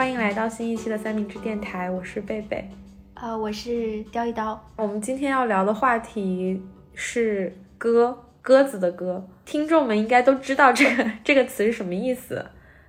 [0.00, 2.66] 欢迎来到新一期的三明治电台，我是贝贝，
[3.12, 4.58] 呃，我是雕一刀。
[4.76, 6.58] 我们今天要聊的话题
[6.94, 9.22] 是鸽，鸽子的鸽。
[9.44, 12.42] 听众们应该都知道这个这个词是什么意思，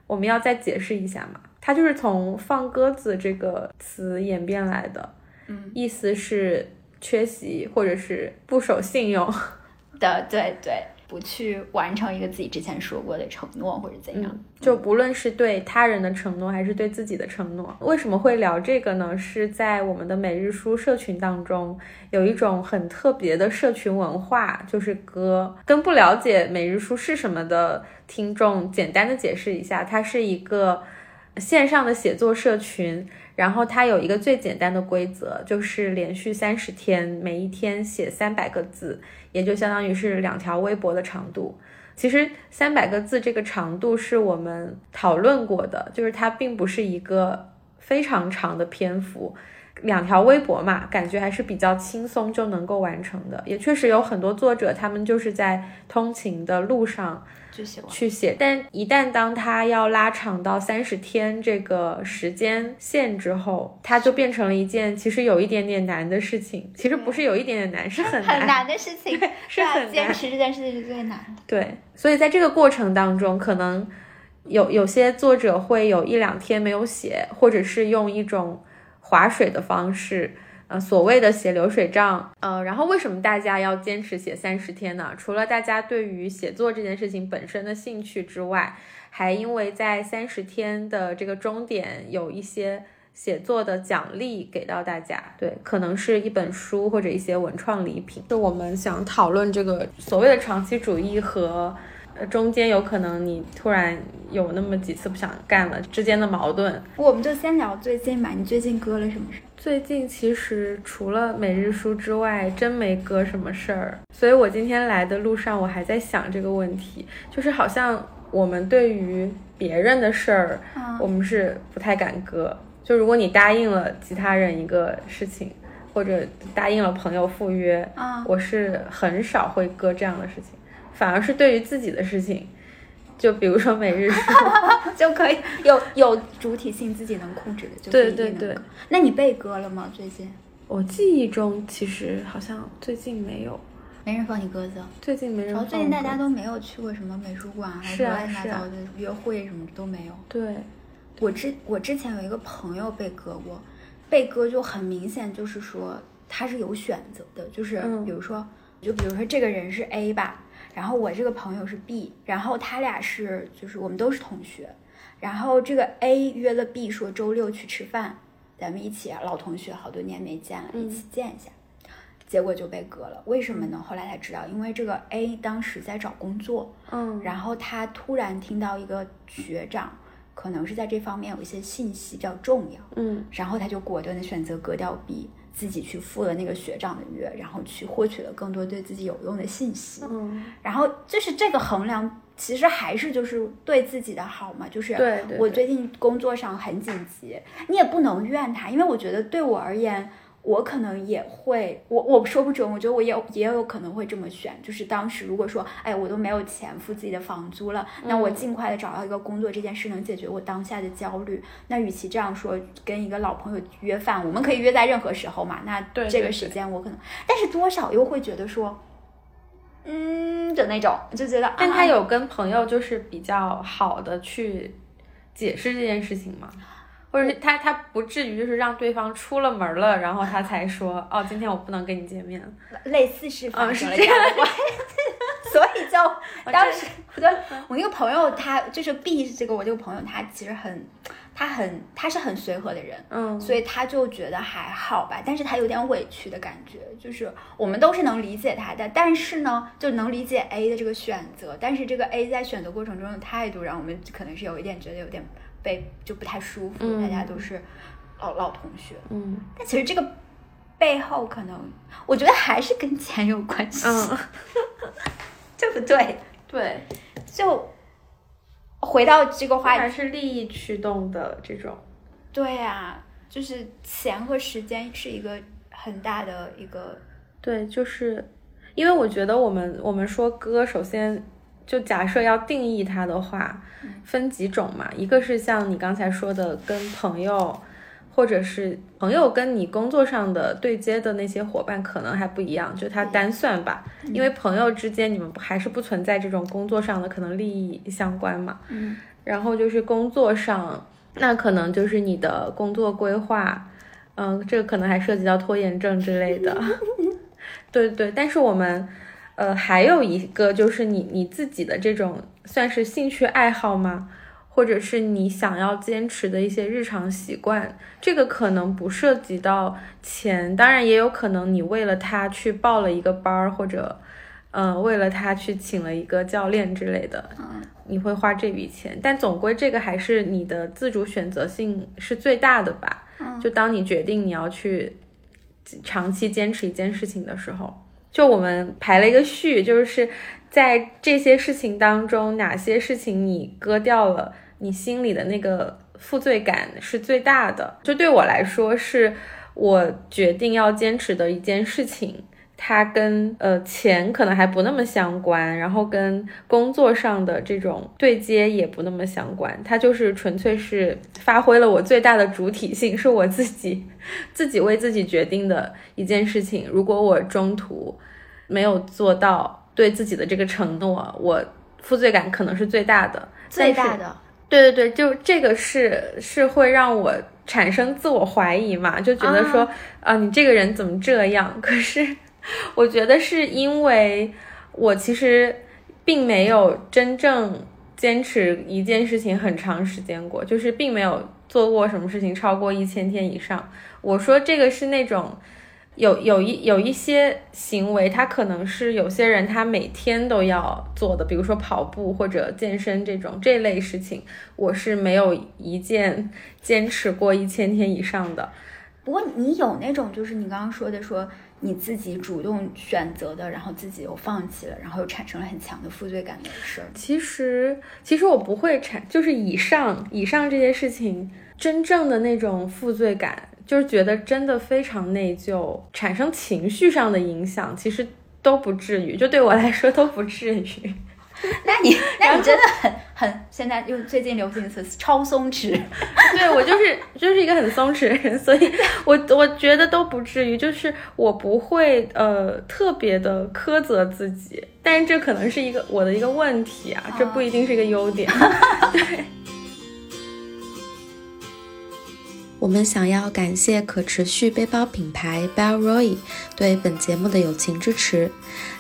[0.08, 1.42] 我们要再解释一下嘛？
[1.60, 5.14] 它就是从放鸽子这个词演变来的，
[5.48, 6.66] 嗯意思是
[7.02, 9.30] 缺席或者是不守信用。
[10.00, 14.40] 的，对对，不去完成一个自己之前说过的承诺或者怎样。
[14.62, 19.18] 就不论是对他人的承诺，还是对自己的承诺，为什么会聊这个呢？
[19.18, 21.78] 是在我们的每日书社群当中，
[22.12, 25.54] 有一种很特别的社群文化，就是歌。
[25.66, 30.82] 跟不了解每日书是什么的听众，简单的解释一下，它是一个
[31.36, 33.06] 线上的写作社群。
[33.34, 41.58] 然后它有一个最简单的规则，就是连续三十天，每一天写三百个字，也就相当于是两条微博的长度。
[41.96, 49.36] 其实三百个字这个长度是我们讨论过的，就是它并不是一个非常长的篇幅。
[49.82, 53.42] 两条微博嘛，感觉还是比较轻松就能够完成的。
[53.46, 57.26] 也确实有很多作者，他们就是在通勤的路上。
[57.90, 66.72] 去写，但一旦当他要拉长到三十天这个时间线之后，它就变成了一件其实有一点点难的事情。
[66.76, 71.44] 其实不是有一点点难，是很难，很难的事情， 是很难坚持这件事情是最难的。
[71.46, 73.86] 对，所以在这个过程当中，可能
[74.46, 78.64] 有有些作者会有一两天没有写，或者是用一种
[79.02, 80.36] 划水的方式，
[80.72, 85.14] 呃，所谓的写流水账，呃，然后为什么大家要坚持写三十天呢？
[85.18, 88.74] 除了大家对于写作这件事情本身的兴趣之外，
[89.10, 92.82] 还因为在三十天的这个终点有一些
[93.14, 98.24] 写作的奖励给到大家，对，可能是一本书或者一些文创礼品。
[98.30, 101.76] 就我们想讨论这个所谓的长期主义和。
[102.14, 103.98] 呃，中间有可能你突然
[104.32, 106.84] 有那么几次不想干了之间的矛盾。
[106.98, 109.28] 我们就先聊最近吧，你最近割了什么？
[109.64, 114.00] 最近其实除了每日书之外，真没搁什么事儿。
[114.12, 122.58] 所以我今天来的路上，我还在想这个问题，就是好像我们对于别人的事儿，嗯我们是不太敢搁。
[122.84, 125.52] 就如果你答应了其他人一个事情，
[125.94, 126.24] 或者
[126.56, 130.58] 答应了朋友赴约，啊，我是很少会搁这样的事情，
[130.92, 132.48] 反而是对于自己的事情，
[133.22, 134.20] 就比如说每日书，
[134.98, 138.58] 就可以有有主体性，自己能控制的，就对对对。
[138.90, 139.92] 那你被割了吗？
[139.96, 140.28] 最近
[140.68, 143.60] 我记忆中其实好像最近没有，
[144.04, 144.82] 没人放你鸽子。
[145.00, 150.14] 最近没人放然后最近大家都没有去过什么美术馆，还是啊乱七八是啊糟的约会什么都没有。
[150.28, 150.56] 对，
[151.20, 153.62] 我之我之前有一个朋友被割过，
[154.10, 158.44] 被割就很明显，就是说他是有选择的，就是嗯比如说，
[158.82, 160.44] 就比如说这个人是 A 吧，
[160.74, 164.74] 然后我这个朋友是 B，然后他俩是就是我们都是同学，
[165.20, 168.18] 然后这个 A 约了 B 说周六去吃饭，
[168.58, 171.50] 咱们一起啊老同学好多年没见了，一起见一下。
[172.28, 173.84] 结果就被割了，为什么呢？
[173.86, 179.92] 后来才知道，因为这个 A 当时在找工作，嗯，然后他突然听到一个学长，
[180.34, 190.04] 可能是在这方面有一些信息比较重要，嗯然后他就果断的选择割掉 B，自己去赴了那个学长的约，然后去获取了更多对自己有用的信息。
[190.10, 194.96] 嗯，然后就是这个衡量，其实还是就是对自己的好嘛，就是
[195.38, 200.10] 我最近工作上很紧急，你也不能怨他，因为我觉得对我而言。
[200.44, 211.44] 我可能也会，我我说不准，我觉得我也有也有可能会这么选，就是当时如果说，哎，我都没有钱付自己的房租了，那我嗯尽快的找到一个工作，这件事能解决我当下的焦虑。
[211.68, 215.80] 那与其这样说，跟一个老朋友约饭，我们可以约在任何时候嘛，那
[216.10, 216.98] 这个时间我可能，
[217.28, 218.82] 但是多少又会觉得说，
[219.86, 224.74] 嗯的那种，就觉得，啊但他有跟朋友就是比较好的去
[225.36, 226.50] 解释这件事情吗？
[227.12, 232.42] 或者是他他不至于就是让对方出了门了，然后他才说哦，今天我不能跟你见面。
[232.86, 234.54] 类似是发嗯是生了这这样的关系，
[235.52, 237.30] 所以就当时对
[237.68, 240.88] 我那个朋友他就是 B 这个我这个朋友他其实很
[241.36, 255.24] 他很他是很随和的人，嗯，所以他就觉得还好吧，但是他有点委屈的感觉，就是我们都是能理解他的，但是呢，就能理解 A 的这个选择，但是这个 A 在选择过程中的态度，让我们可能是有一点觉得有点
[255.64, 257.62] 被就不太舒服，嗯大家都是
[258.20, 259.38] 老老同学，嗯。
[259.58, 260.16] 但其实这个
[260.78, 261.60] 背后可能，
[262.06, 264.18] 我觉得还是跟钱有关系，嗯，
[265.58, 266.18] 对不对？
[266.48, 266.82] 对，
[267.26, 267.70] 就
[268.80, 271.78] 回到这个话题，还是利益驱动的这种。
[272.34, 275.38] 对呀、就是钱和时间是一个
[275.70, 276.98] 很大的一个，
[277.42, 278.30] 对，就是
[278.76, 281.24] 因为我觉得我们我们说歌，首先
[281.66, 283.62] 就假设要定义它的话，
[284.04, 287.60] 分几种嘛，一个是像你刚才说的，跟朋友。
[288.14, 298.60] 或者是朋友跟你工作上的对接的那些伙伴可能还不一样，就他单算吧，因为朋友之间你们还是不存在这种工作上的可能利益相关嘛。
[298.68, 300.86] 嗯，然后就是工作上，
[301.16, 303.66] 那可能就是你的工作规划，
[304.16, 306.62] 嗯，这个可能还涉及到拖延症之类的。
[307.72, 308.86] 对对，但是我们，
[309.42, 314.08] 呃，还有一个就是你你自己的这种算是兴趣爱好吗？
[314.48, 324.00] 或者是你想要坚持的一些日常习惯，这个可能不涉及到钱，当然也有可能你为了他去报了一个班儿，或者，
[324.52, 327.28] 呃，为了他去请了一个教练之类的，
[327.88, 333.06] 你会花这笔钱，但总归这个还是你的自主选择性是最大的吧？
[333.42, 334.98] 就当你决定你要去
[335.84, 340.10] 长期坚持一件事情的时候，就我们排了一个序，就是
[340.50, 344.34] 在这些事情当中，哪些事情你割掉了。
[344.60, 349.14] 你心里的那个负罪感是最大的，就对我来说，是
[349.56, 352.24] 我决定要坚持的一件事情。
[352.64, 359.60] 它跟呃钱可能还不那么相关，然后跟工作上的这种对接也不那么相关。
[359.66, 363.84] 它就是纯粹是发挥了我最大的主体性，是我自己
[364.32, 366.68] 自己为自己决定的一件事情。
[366.72, 367.98] 如果我中途
[368.46, 371.44] 没有做到对自己的这个承诺，我
[371.82, 374.16] 负罪感可能是最大的，最大的。
[374.48, 377.12] 对对对，就这个是是会让我
[377.48, 379.68] 产生自我怀疑嘛，就觉得说
[380.02, 381.52] 啊，你这个人怎么这样？
[381.60, 382.06] 可是
[382.76, 384.32] 我觉得是因为
[384.74, 385.56] 我其实
[386.04, 387.66] 并没有真正
[387.96, 393.72] 坚持一件事情很长时间过，就是并没有做过什么事情超过一千天以上。
[394.02, 395.38] 我说这个是那种。
[395.98, 404.24] 有有一有一些行为，他可能是有些人他每天都要做的，比如说跑步或者健身这种这类事情，
[404.56, 408.50] 我是没有一件坚持过一千天以上的。
[409.04, 411.28] 不过你有那种就是你刚刚说的，说
[411.62, 416.88] 你自己主动选择的，然后自己又放弃了，然后又产生了很强的负罪感的事儿。
[416.94, 423.48] 其实其实我不会产，就是以上以上这些事情，真正的那种负罪感。
[423.64, 428.06] 就是觉得真的非常内疚，产生情绪上的影响，其实
[428.42, 430.94] 都不至于，就对我来说都不至于。
[431.66, 435.80] 那你， 那你真的很很，现在用最近流行词超松弛。
[436.38, 438.72] 对我就是就是一个很松弛的人，所以
[439.06, 448.32] 我我觉得都不至于，就是我不会呃特别的苛责自己，但是这可能是一个我的一个问题啊，这不一定是一个优点。
[448.94, 449.26] 对。
[452.60, 456.16] 我们想要感谢可持续背包品牌 Bellroy
[456.56, 458.32] 对本节目的友情支持。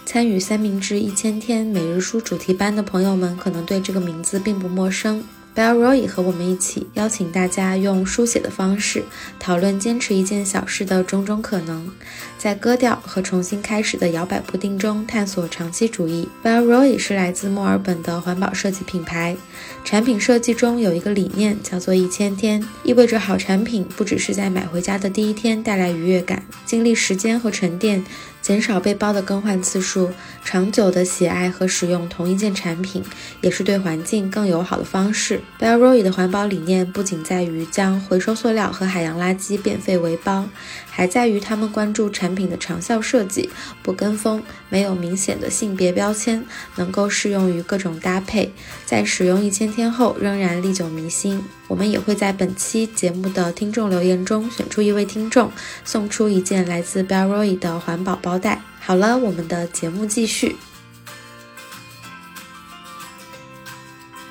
[0.05, 5.23] 参与三明治一千天每日书主题班的朋友们，可能对这个名字并不陌生。
[5.53, 9.03] Bellroy 和我们一起邀请大家用书写的方式
[9.37, 11.89] 讨论坚持一件小事的种种可能，
[12.37, 16.29] 在割掉和重新开始的摇摆不定中探索长期主义。
[16.41, 19.35] Bellroy 是来自墨尔本的环保设计品牌，
[19.83, 28.03] 产品设计中有一个理念叫做一千天，意味着好产品不只是在买回家的第一天带来愉悦感，经历时间和沉淀。
[28.41, 30.11] 减少背包的更换次数，
[30.43, 33.03] 长久的喜爱和使用同一件产品，
[33.41, 35.41] 也是对环境更友好的方式。
[35.59, 40.49] Bellroy 的环保理念不仅在于将回收塑料和海洋垃圾变废为包，
[40.91, 43.49] 还在于他们关注产品的长效设计，
[43.81, 46.45] 不跟风，没有明显的性别标签，
[46.75, 48.51] 能够适用于各种搭配，
[48.85, 51.43] 在使用一千天后仍然历久弥新。
[51.67, 55.49] 我们也会在本期节目的听众留言中选出一位听众，
[55.85, 58.61] 送出一件来自 Bellroy 的环保包袋。
[58.79, 60.57] 好了，我们的节目继续。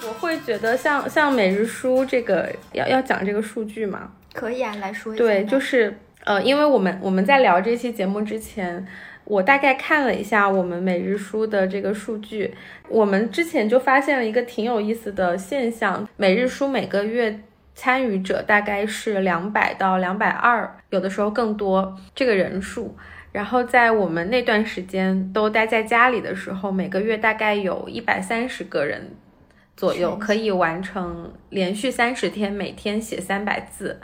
[0.06, 4.10] 我会觉得像像每日书这个要要讲这个数据吗？
[4.34, 5.24] 可以啊，来说一下。
[5.24, 8.86] 对，就是呃，因为我们我们在聊这期节目之前。
[9.24, 12.52] 我大概看了一下我们每日书的这个数据，
[12.88, 17.38] 我们之前就发现了一个挺有意思的现象：每日书每个月
[17.72, 22.96] 参与者大概是两百到两百二，有的时候更多这个人数。
[23.30, 29.12] 然后在我们那段时间都待在家里的时候，每个月大概有一百三十个人
[29.76, 34.00] 左右可以完成连续三十天每天写三百字。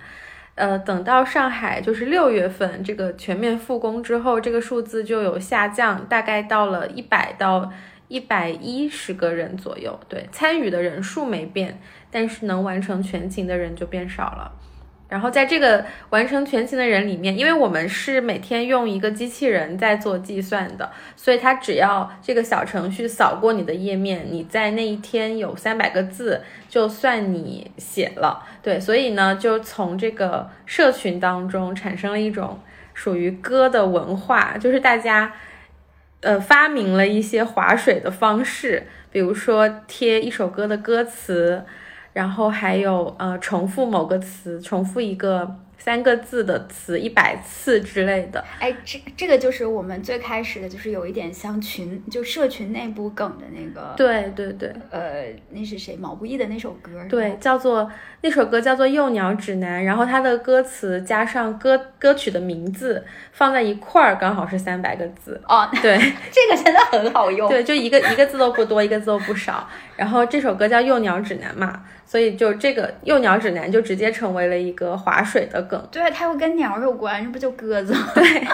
[0.56, 7.70] 呃，等到上海就是六月份这个全面复工之后，这个数字就有下降，大概到了一百到
[8.08, 10.00] 一百一十个人左右。
[10.08, 11.78] 对，参与的人数没变，
[12.10, 14.52] 但是能完成全勤的人就变少了。
[15.08, 28.44] 然后在这个完成全勤的人里面，因为我们是每天用一个机器人在做计算的，所以它只要这个小程序扫过你的页面，你在那一天有三百个字，就算你写了。
[28.60, 32.58] 对，所以呢，就从这个社群当中产生了一种
[32.92, 35.32] 属于歌的文化，就是大家
[36.22, 41.64] 呃发明了一些划水的方式，比如说贴一首歌的歌词。
[42.16, 45.56] 然后还有呃，重复某个词，重复一个。
[45.78, 53.94] 三个字的词一百次之类的，哎，这这个就是我们最开始的，就是有一点像群，就社群内部梗的那个。
[53.96, 55.94] 对对对，呃，那是谁？
[55.94, 56.90] 毛不易的那首歌。
[57.08, 57.88] 对，叫做
[58.22, 65.40] 那首歌叫做《幼鸟指南》，然后它的歌词加上歌歌曲的名字放在一块儿，刚好是三百个字。
[65.46, 65.96] 哦，对，
[66.32, 67.48] 这个真的很好用。
[67.48, 69.68] 对，就一个一个字都不多，一个字都不少。
[69.96, 71.84] 然后这首歌叫《幼鸟指南》嘛。
[72.08, 75.88] 所以就这个幼鸟指南就直接成为了一个划水的梗。
[75.90, 77.98] 对，它又跟鸟有关，这不就鸽子吗？
[78.14, 78.46] 对，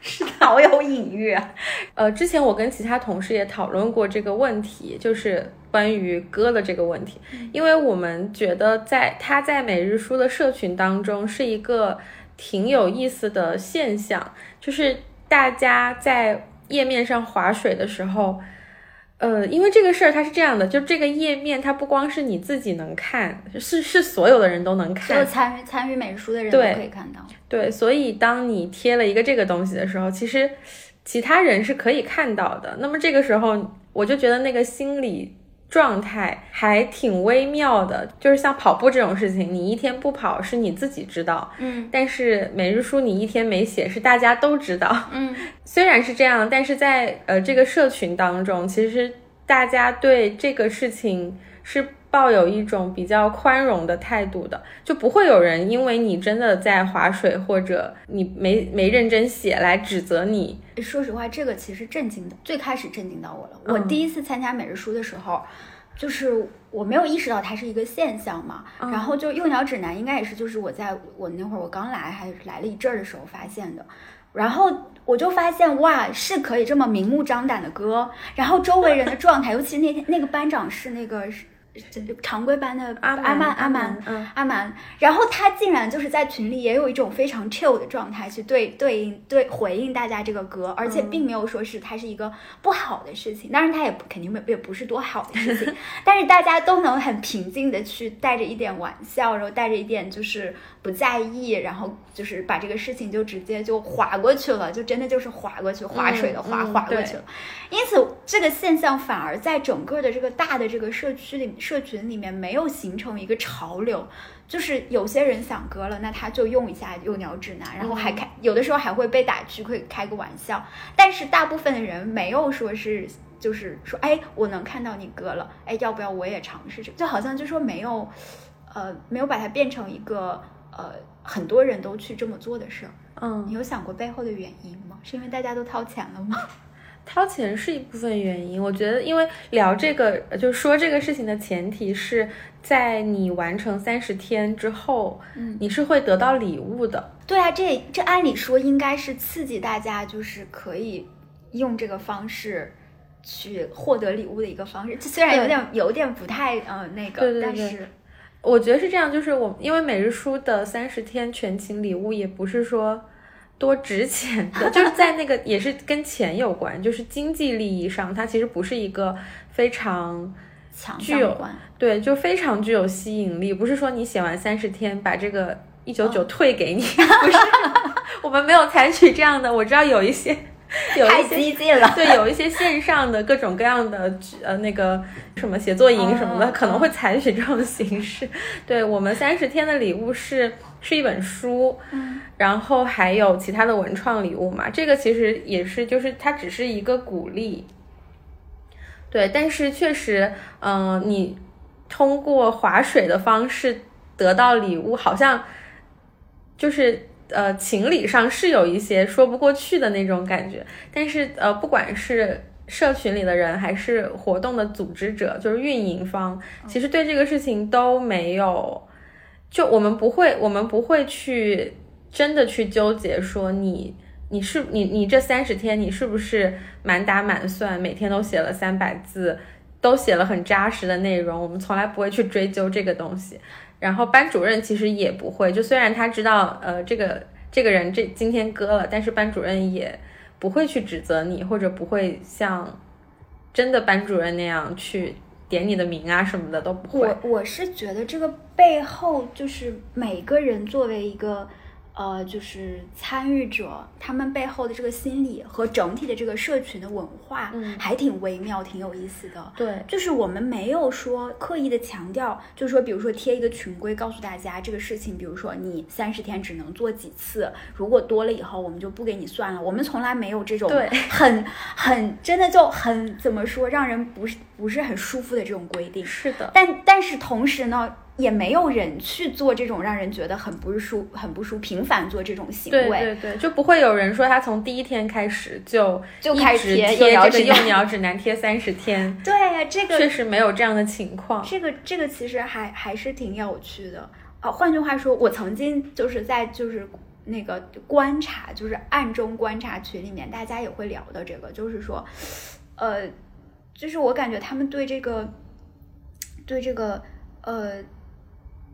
[0.00, 1.30] 是好有隐喻。
[1.34, 1.50] 啊
[1.94, 7.20] 呃，之前我跟其他同事也讨论过这个问题，就是关于鸽的这个问题，
[7.52, 11.98] 因为我们觉得在它在每日书的社群当中是一个
[12.38, 14.32] 挺有意思的现象，
[14.62, 14.96] 就是
[15.28, 18.40] 大家在页面上划水的时候。
[19.18, 27.20] 呃，因为这个事儿它是这样的，就这个页面它不光是你自己能看，是是所有的人都能看，所有参与参与美术的人都可以看到。
[27.48, 30.50] 对，所以当你贴了一个这个东西的时候，其实
[31.04, 32.76] 其他人是可以看到的。
[32.80, 35.36] 那么这个时候，我就觉得那个心理。
[35.74, 49.12] 状态还挺微妙的，就是像跑步这种事情，你一天不跑是你自己知道，嗯，但是每日书你一天没写是大家都知道，嗯，虽然是这样，但是在呃这个社群当中，其实
[49.46, 60.60] 大家对这个事情是抱有一种比较宽容的态度的，就不会有人因为你真的在划水或者你没没认真写来指责你。
[60.76, 63.60] 说实话，这个其实震惊的，最开始震惊到我了。
[63.74, 65.42] 我第一次参加每日书的时候，
[65.98, 68.64] 就是我没有意识到它是一个现象嘛。
[68.78, 73.84] 然后就幼鸟指南应该也是，就是我在我那会儿我刚来还来了一阵儿的时候发现的。
[74.32, 74.72] 然后
[75.04, 78.08] 我就发现哇，是可以这么明目张胆的割。
[78.36, 81.24] 然后周围人的状态，尤其是那天那个班长是那个。
[82.22, 83.98] 常规班的阿阿曼阿曼
[84.34, 107.24] 阿曼，然后他竟然就是在群里也有一种非常 chill 的状态去对对应对回应大家这个歌，而且并没有说是它是一个不好的事情，当然他也肯定也不是多好的事情， 但是大家都能很平静的去带着一点玩笑，然后带着一点就是不在意，然后就是把这个事情就直接就划过去了，就真的就是划过去，划水的划划过去了。
[107.70, 111.52] 因此这个现象反而在整个的这个大的这个社区里。
[111.64, 114.06] 社群里面没有形成一个潮流，
[114.46, 120.62] 就是有些人想割了，那他就用一下幼鸟指南，然后还开，有的时候还会被打趣，会开个玩笑。
[120.94, 123.08] 但是大部分的人没有说是，
[123.40, 126.92] 就是说，哎，我能看到你割了，哎，要不要我也尝试着？
[126.92, 128.06] 就好像就说没有，
[128.74, 130.92] 呃，没有把它变成一个呃
[131.22, 132.92] 很多人都去这么做的事儿。
[133.22, 134.98] 嗯，你有想过背后的原因吗？
[135.02, 136.36] 是因为大家都掏钱了吗？
[137.06, 142.28] 掏钱是一部分原因，我觉得，因为聊这个，就是说这个事情的前提是
[142.62, 147.12] 在你完成三十天之后，嗯，你是会得到礼物的。
[147.26, 151.06] 对啊，这这按理说应该是刺激大家，就是可以
[151.52, 152.72] 用这个方式
[153.22, 154.96] 去获得礼物的一个方式。
[155.00, 157.86] 虽然有点有点不太呃那个，但是
[158.40, 163.04] 我觉得是这样，就是我因为每日书的三十天全勤礼物也不是说。
[163.58, 169.16] 多值钱的， 就是在那个也是跟钱有关，就是经济利益上，它其实不是一个
[169.50, 170.34] 非常
[170.98, 171.36] 具有
[171.78, 173.54] 对，就非常具有吸引力。
[173.54, 177.38] 不是说你写完三十天把这个一九九退给你，不是，
[178.22, 179.52] 我们没有采取这样的。
[179.52, 180.36] 我知道有一些。
[181.06, 185.00] 太激进了，对，有一些线上的各种各样的呃那个
[185.36, 188.28] 什么写作营什么的，可能会采取这种形式。
[188.66, 190.52] 对我们三十天的礼物是
[190.84, 194.70] 是一本书，嗯，然后还有其他的文创礼物嘛。
[194.70, 197.66] 这个其实也是，就是它只是一个鼓励。
[199.10, 201.36] 对，但是确实，嗯，你
[201.88, 203.80] 通过划水的方式
[204.16, 205.42] 得到礼物，好像
[206.56, 207.08] 就是。
[207.30, 212.38] 呃，情理上是有一些说不过去的那种感觉，但是呃，不管是
[212.68, 216.38] 社群里的人，还是活动的组织者，就是运营方，
[216.68, 218.80] 其实对这个事情都没有，
[219.54, 221.72] 就我们不会，我们不会去
[222.10, 223.94] 真的去纠结说你
[224.30, 229.38] 你是你你这三十天你是不是满打满算每天都写了三百字，
[229.80, 233.38] 都写了很扎实的内容，我们从来不会去追究这个东西。
[233.78, 239.96] 然后班主任其实也不会，就虽然他知道呃这个这个人这今天割了，但是班主任也
[240.40, 242.80] 不会去指责你，或者不会像
[243.52, 245.14] 真的班主任那样去
[245.48, 247.08] 点你的名啊什么的都不会。
[247.08, 251.48] 我我是觉得这个背后就是每个人作为一个。
[251.96, 259.52] 呃，就是参与者，他们背后的这个心理和整体的这个社群的文化，嗯，还挺微妙，挺有意思的。
[259.56, 269.62] 对，就是我们没有说刻意的强调，就是说，比如说贴一个群规，告诉大家这个事情，比如说你三十天只能做几次，如果多了以后，我们就不给你算了。
[269.62, 271.44] 我们从来没有这种对很
[271.76, 276.04] 很真的就很怎么说，让人不是不是很舒服的这种规定。
[276.04, 277.94] 是的，但但是同时呢。
[278.16, 282.80] 也没有人去做这种让人觉得很不舒、很不舒、频繁做这种行为。
[282.80, 289.12] 对对对，就不会有人说他从第一天开始就就开始贴这个幼鸟指南贴三十天。
[289.24, 291.44] 对呀，这个确实没有这样的情况。
[291.44, 294.48] 这个这个其实还还是挺有趣的啊。
[294.48, 296.88] 换句话说，我曾经就是在就是
[297.24, 302.04] 那个观察，就是暗中观察群里面，大家也会聊的这个，就是说，
[302.76, 303.08] 呃，
[303.74, 305.28] 就是我感觉他们对这个
[306.46, 307.02] 对这个
[307.40, 307.82] 呃。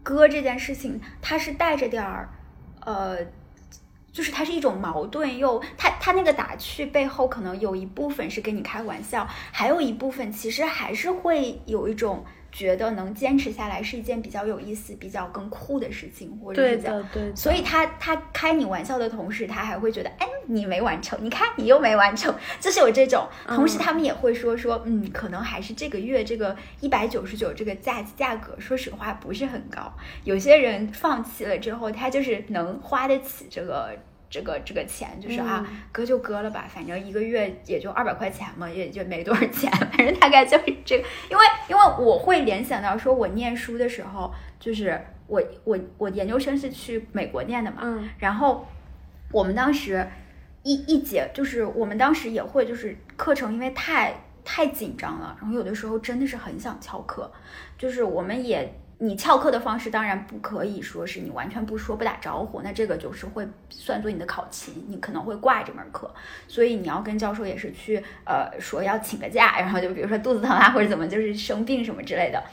[0.02, 2.28] 割这件事情，它是带着点儿，
[2.84, 3.18] 呃，
[4.12, 12.24] 就是它是一种矛盾，又它它那个打趣背后可能有一部分是跟你开玩笑，还有一部分其实还是会有一种。
[12.52, 17.32] 觉得能坚持下来是一件比较有意思、比较更酷的事情，或者是对的，对。
[17.36, 23.26] 所以他他开你玩笑的同时，他还会觉得，哎，你没完成，你看你又没完成，就是有这种。
[23.46, 29.92] 同时，他们也会说说，嗯，可能还是这个月这个一百九十九这个价价格，说实话不是很高。
[30.24, 33.96] 有些人放弃了之后，他就是能花得起这个。
[34.32, 41.04] 这个这个钱就是啊，割就割了吧，反正一个月也就二百块钱嘛，也就没多少钱，反正大概就是这个。
[41.28, 48.68] 因为因为我会联想到，说我念书的时候，就是我我我研究生是去美国念的嘛，嗯，然后
[49.32, 50.06] 我们当时
[50.62, 54.14] 一一节就是我们当时也会就是课程因为太
[54.44, 57.30] 太紧张了，然后有的时候真的是很想翘课，
[57.78, 58.72] 就是我们也。
[59.02, 66.14] 你翘课的方式当然不可以说是你完全不说不打招呼，那这个就是会算作你的考勤，你可能会挂这门课，
[66.46, 67.96] 所以你要跟教授也是去
[68.26, 72.44] 呃说要请个假，然后就比如说肚子疼啊或者怎么就是生病什么之类的。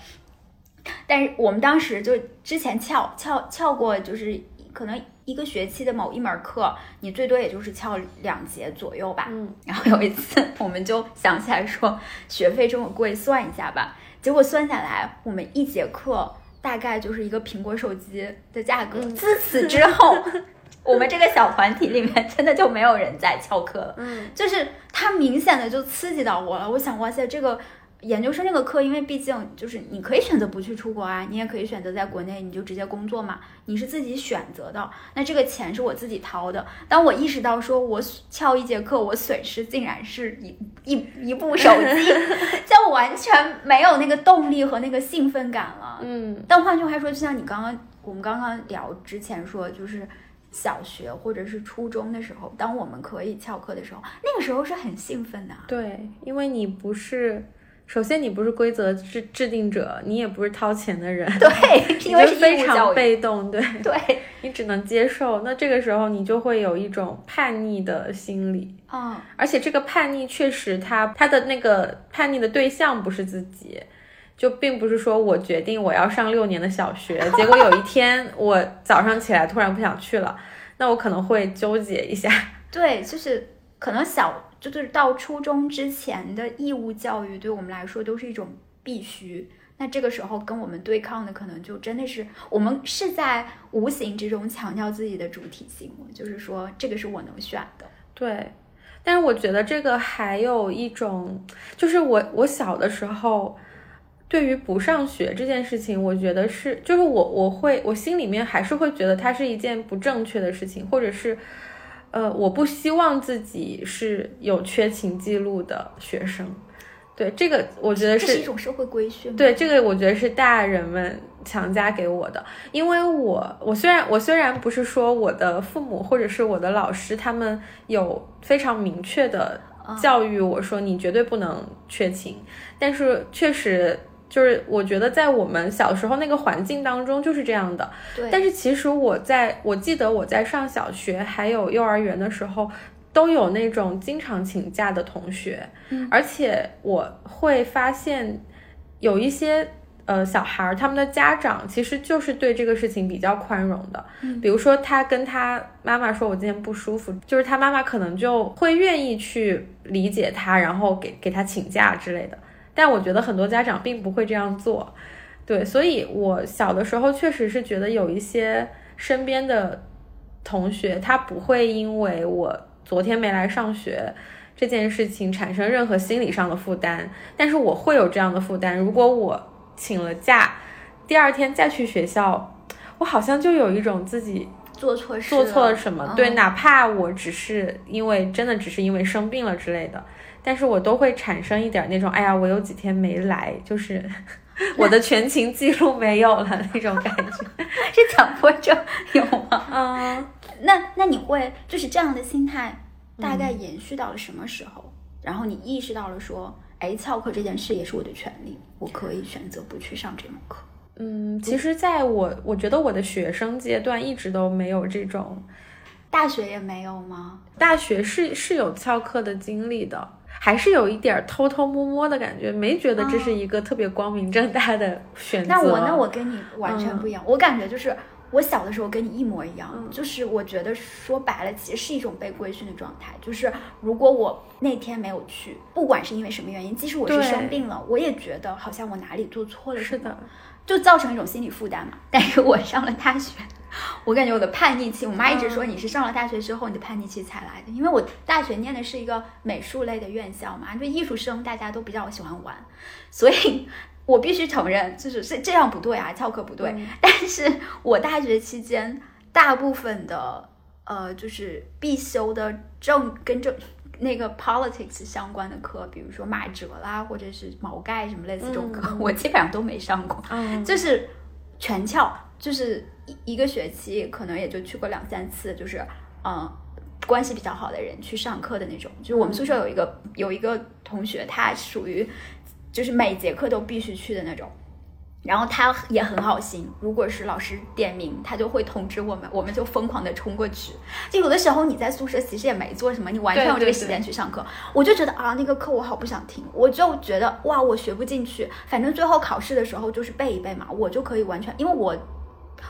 [1.05, 4.39] 但是我们当时就之前翘翘翘过，就是
[4.77, 9.25] 可能一个学期的某一门课，你最多也就是翘两节左右吧。
[9.27, 13.95] 嗯，然后有一次我们就想起来说学费这么贵，算一下吧。
[14.21, 19.01] 结果算下来，我们一节课大概就是一个苹果手机的价格。
[19.01, 20.15] 自此之后，
[20.85, 23.95] 我们这个小团体里面真的就没有人在翘课了。
[23.97, 26.69] 嗯，就是它明显的就刺激到我了。
[26.69, 27.59] 我想，哇塞，这个。
[28.07, 34.89] 研究生这个课，因为毕竟就是你可以选择不去出国啊， 你也可以选择在国内，你就直接工作嘛，你是自己选择的。
[35.13, 36.65] 那这个钱是我自己掏的。
[36.87, 42.05] 当我意识到说我翘一节课，我损失竟然是一一一部手机，
[42.65, 45.99] 就完全没有那个动力和那个兴奋感了。
[46.01, 46.43] 嗯。
[46.47, 50.07] 但换句话说，就像你刚刚我们刚刚聊之前说，就是
[50.49, 55.53] 小学或者是初中的时候，当我们可以翘课的时候，那个时候是很兴奋的。
[55.67, 57.45] 对，因为你不是。
[57.87, 61.49] 首先，你不是规则制制定者，你也不是掏钱的人，对，
[62.05, 63.93] 因为非常被动，对， 对
[64.41, 65.41] 你只能接受。
[65.43, 73.81] 那这个时候，你就会有一种叛逆的心理，嗯，而且这个叛逆确实，他他的那个叛逆的对象不是自己，
[74.35, 80.37] 就并不是说我决定我要上六年的小学，结果有一天 我早上起来突然不想去了，
[80.77, 82.29] 那我可能会纠结一下。
[82.69, 83.47] 对，就是
[83.79, 84.43] 可能小。
[84.59, 88.49] 就是到初中之前的义务教育，对我们来说都是一种
[88.83, 89.49] 必须。
[89.77, 97.85] 那这个时候跟我们对抗的，可能就真的是我们是在无形之中强调自己的主体性，就是说这个是我能选的。
[98.15, 98.51] 对，
[99.03, 103.55] 但是我觉得这个还有一种，就是我我小的时候，
[104.27, 111.37] 对于不上学这件事情，我觉得是，就是我我会我心里面还是会觉得它是一件不正确的事情，或者是。
[112.11, 116.47] 呃，我不希望自己是有缺勤记录的学生，
[117.15, 119.35] 对这个我觉得是一种社会规训。
[119.35, 129.59] 对这个我觉得是大人们强加给我的，因为我我虽然我虽然不是说我的父母或者是我的老师他们有非常明确的
[130.01, 132.37] 教育我说你绝对不能缺勤，
[132.79, 133.99] 但是确实。
[134.29, 138.29] 就是我觉得在我们小时候那个环境当中就是这样的，对。
[138.29, 142.69] 但是其实我在我记得我在上小学还有幼儿园的时候，
[143.13, 146.07] 都有那种经常请假的同学，嗯。
[146.11, 148.39] 而且我会发现
[148.99, 149.67] 有一些
[150.05, 154.05] 呃小孩儿他们的家长其实就是对这个事情比较宽容的。
[154.21, 162.37] 嗯比如说他跟他妈妈说我今天不舒服，就是他妈妈可能就会愿意去理解他，然后给给他请假之类的。
[162.77, 164.93] 但我觉得很多家长并不会这样做。
[165.43, 169.83] 对，所以我小的时候确实是觉得有一些身边的
[170.43, 174.13] 同学，他不会因为我昨天没来上学
[174.55, 178.77] 这件事情产生任何心理上的负担，但是我会有这样的负担。
[178.77, 179.41] 如果我
[179.75, 180.53] 请了假，
[181.07, 182.55] 第二天再去学校，
[182.99, 190.03] 我好像就有一种自己做错事做错了什么，嗯对，哪怕我只是因为真的只是因为生病了之类的，
[190.47, 194.01] 但是我都会产生一点那种，哎呀，我有几天没来，就是
[194.79, 197.65] 我的全勤记录没有了那种感觉。
[197.91, 198.73] 是强迫症
[199.11, 199.67] 有吗？
[199.69, 200.25] 嗯，
[200.61, 202.73] 那那你会就是这样的心态，
[203.19, 204.89] 大概延续到了什么时候？
[205.21, 210.63] 然后你意识到了说，哎，翘课这件事也是我的权利，我可以选择不去上这门课。
[210.95, 215.43] 嗯，其实在我我觉得我的学生阶段一直都没有这种，
[216.09, 217.41] 大学也没有吗？
[217.57, 220.07] 大学是是有翘课的经历的，
[220.39, 225.49] 还是有一点儿偷偷摸摸的感觉，没觉得这是一个特别光明正大的选择。
[225.49, 227.95] 那我那我跟你完全不一样，我感觉就是
[228.31, 233.15] 我小的时候跟你一模一样，嗯就是我觉得说白了，其实是一种被规训的状态。
[233.21, 240.17] 就是如果我那天没有去，不管是因为什么原因，即使我是生病了，我也觉得好像我哪里做错了是的，
[240.65, 241.93] 就造成一种心理负担嘛。
[242.11, 243.41] 但是我上了大学。
[244.05, 252.55] 我感觉我的叛逆期，我妈一直说嗯你是上了大学之后你的叛逆期才来的，因为我大学念的是一个美术类的院校嘛，就艺术生大家都比较喜欢玩，
[253.11, 253.67] 所以
[254.05, 256.71] 我必须承认，就是这这样不对啊，翘课不对。
[256.71, 259.01] 嗯 但是我大学期间
[259.31, 260.49] 大部分的
[260.85, 263.53] 呃，就是必修的政跟政
[263.99, 270.23] 那个 politics 相关的课，比如说马哲啦，或者是毛概什么类似这种课，嗯我基本上都没上过。
[270.29, 271.09] 嗯，就是
[271.59, 275.85] 全翘，就是一一个学期可能也就去过两三次，就是
[276.23, 276.49] 嗯。
[277.05, 282.05] 关系比较好的人去上课的那种，就是我们宿舍有一个有一个同学，他属于
[282.69, 284.51] 就是每节课都必须去的那种，
[285.23, 290.73] 然后他也很好心，如果是老师点名，他就会通知我们，我们就疯狂的冲过去。
[291.09, 301.95] 就有的时候你在宿舍其实也没做什么，你完全有这个时间去上课，我就觉得啊，那个课我好不想听，我就觉得哇，我学不进去，反正最后考试的时候就是背一背嘛，我就可以完全，因为我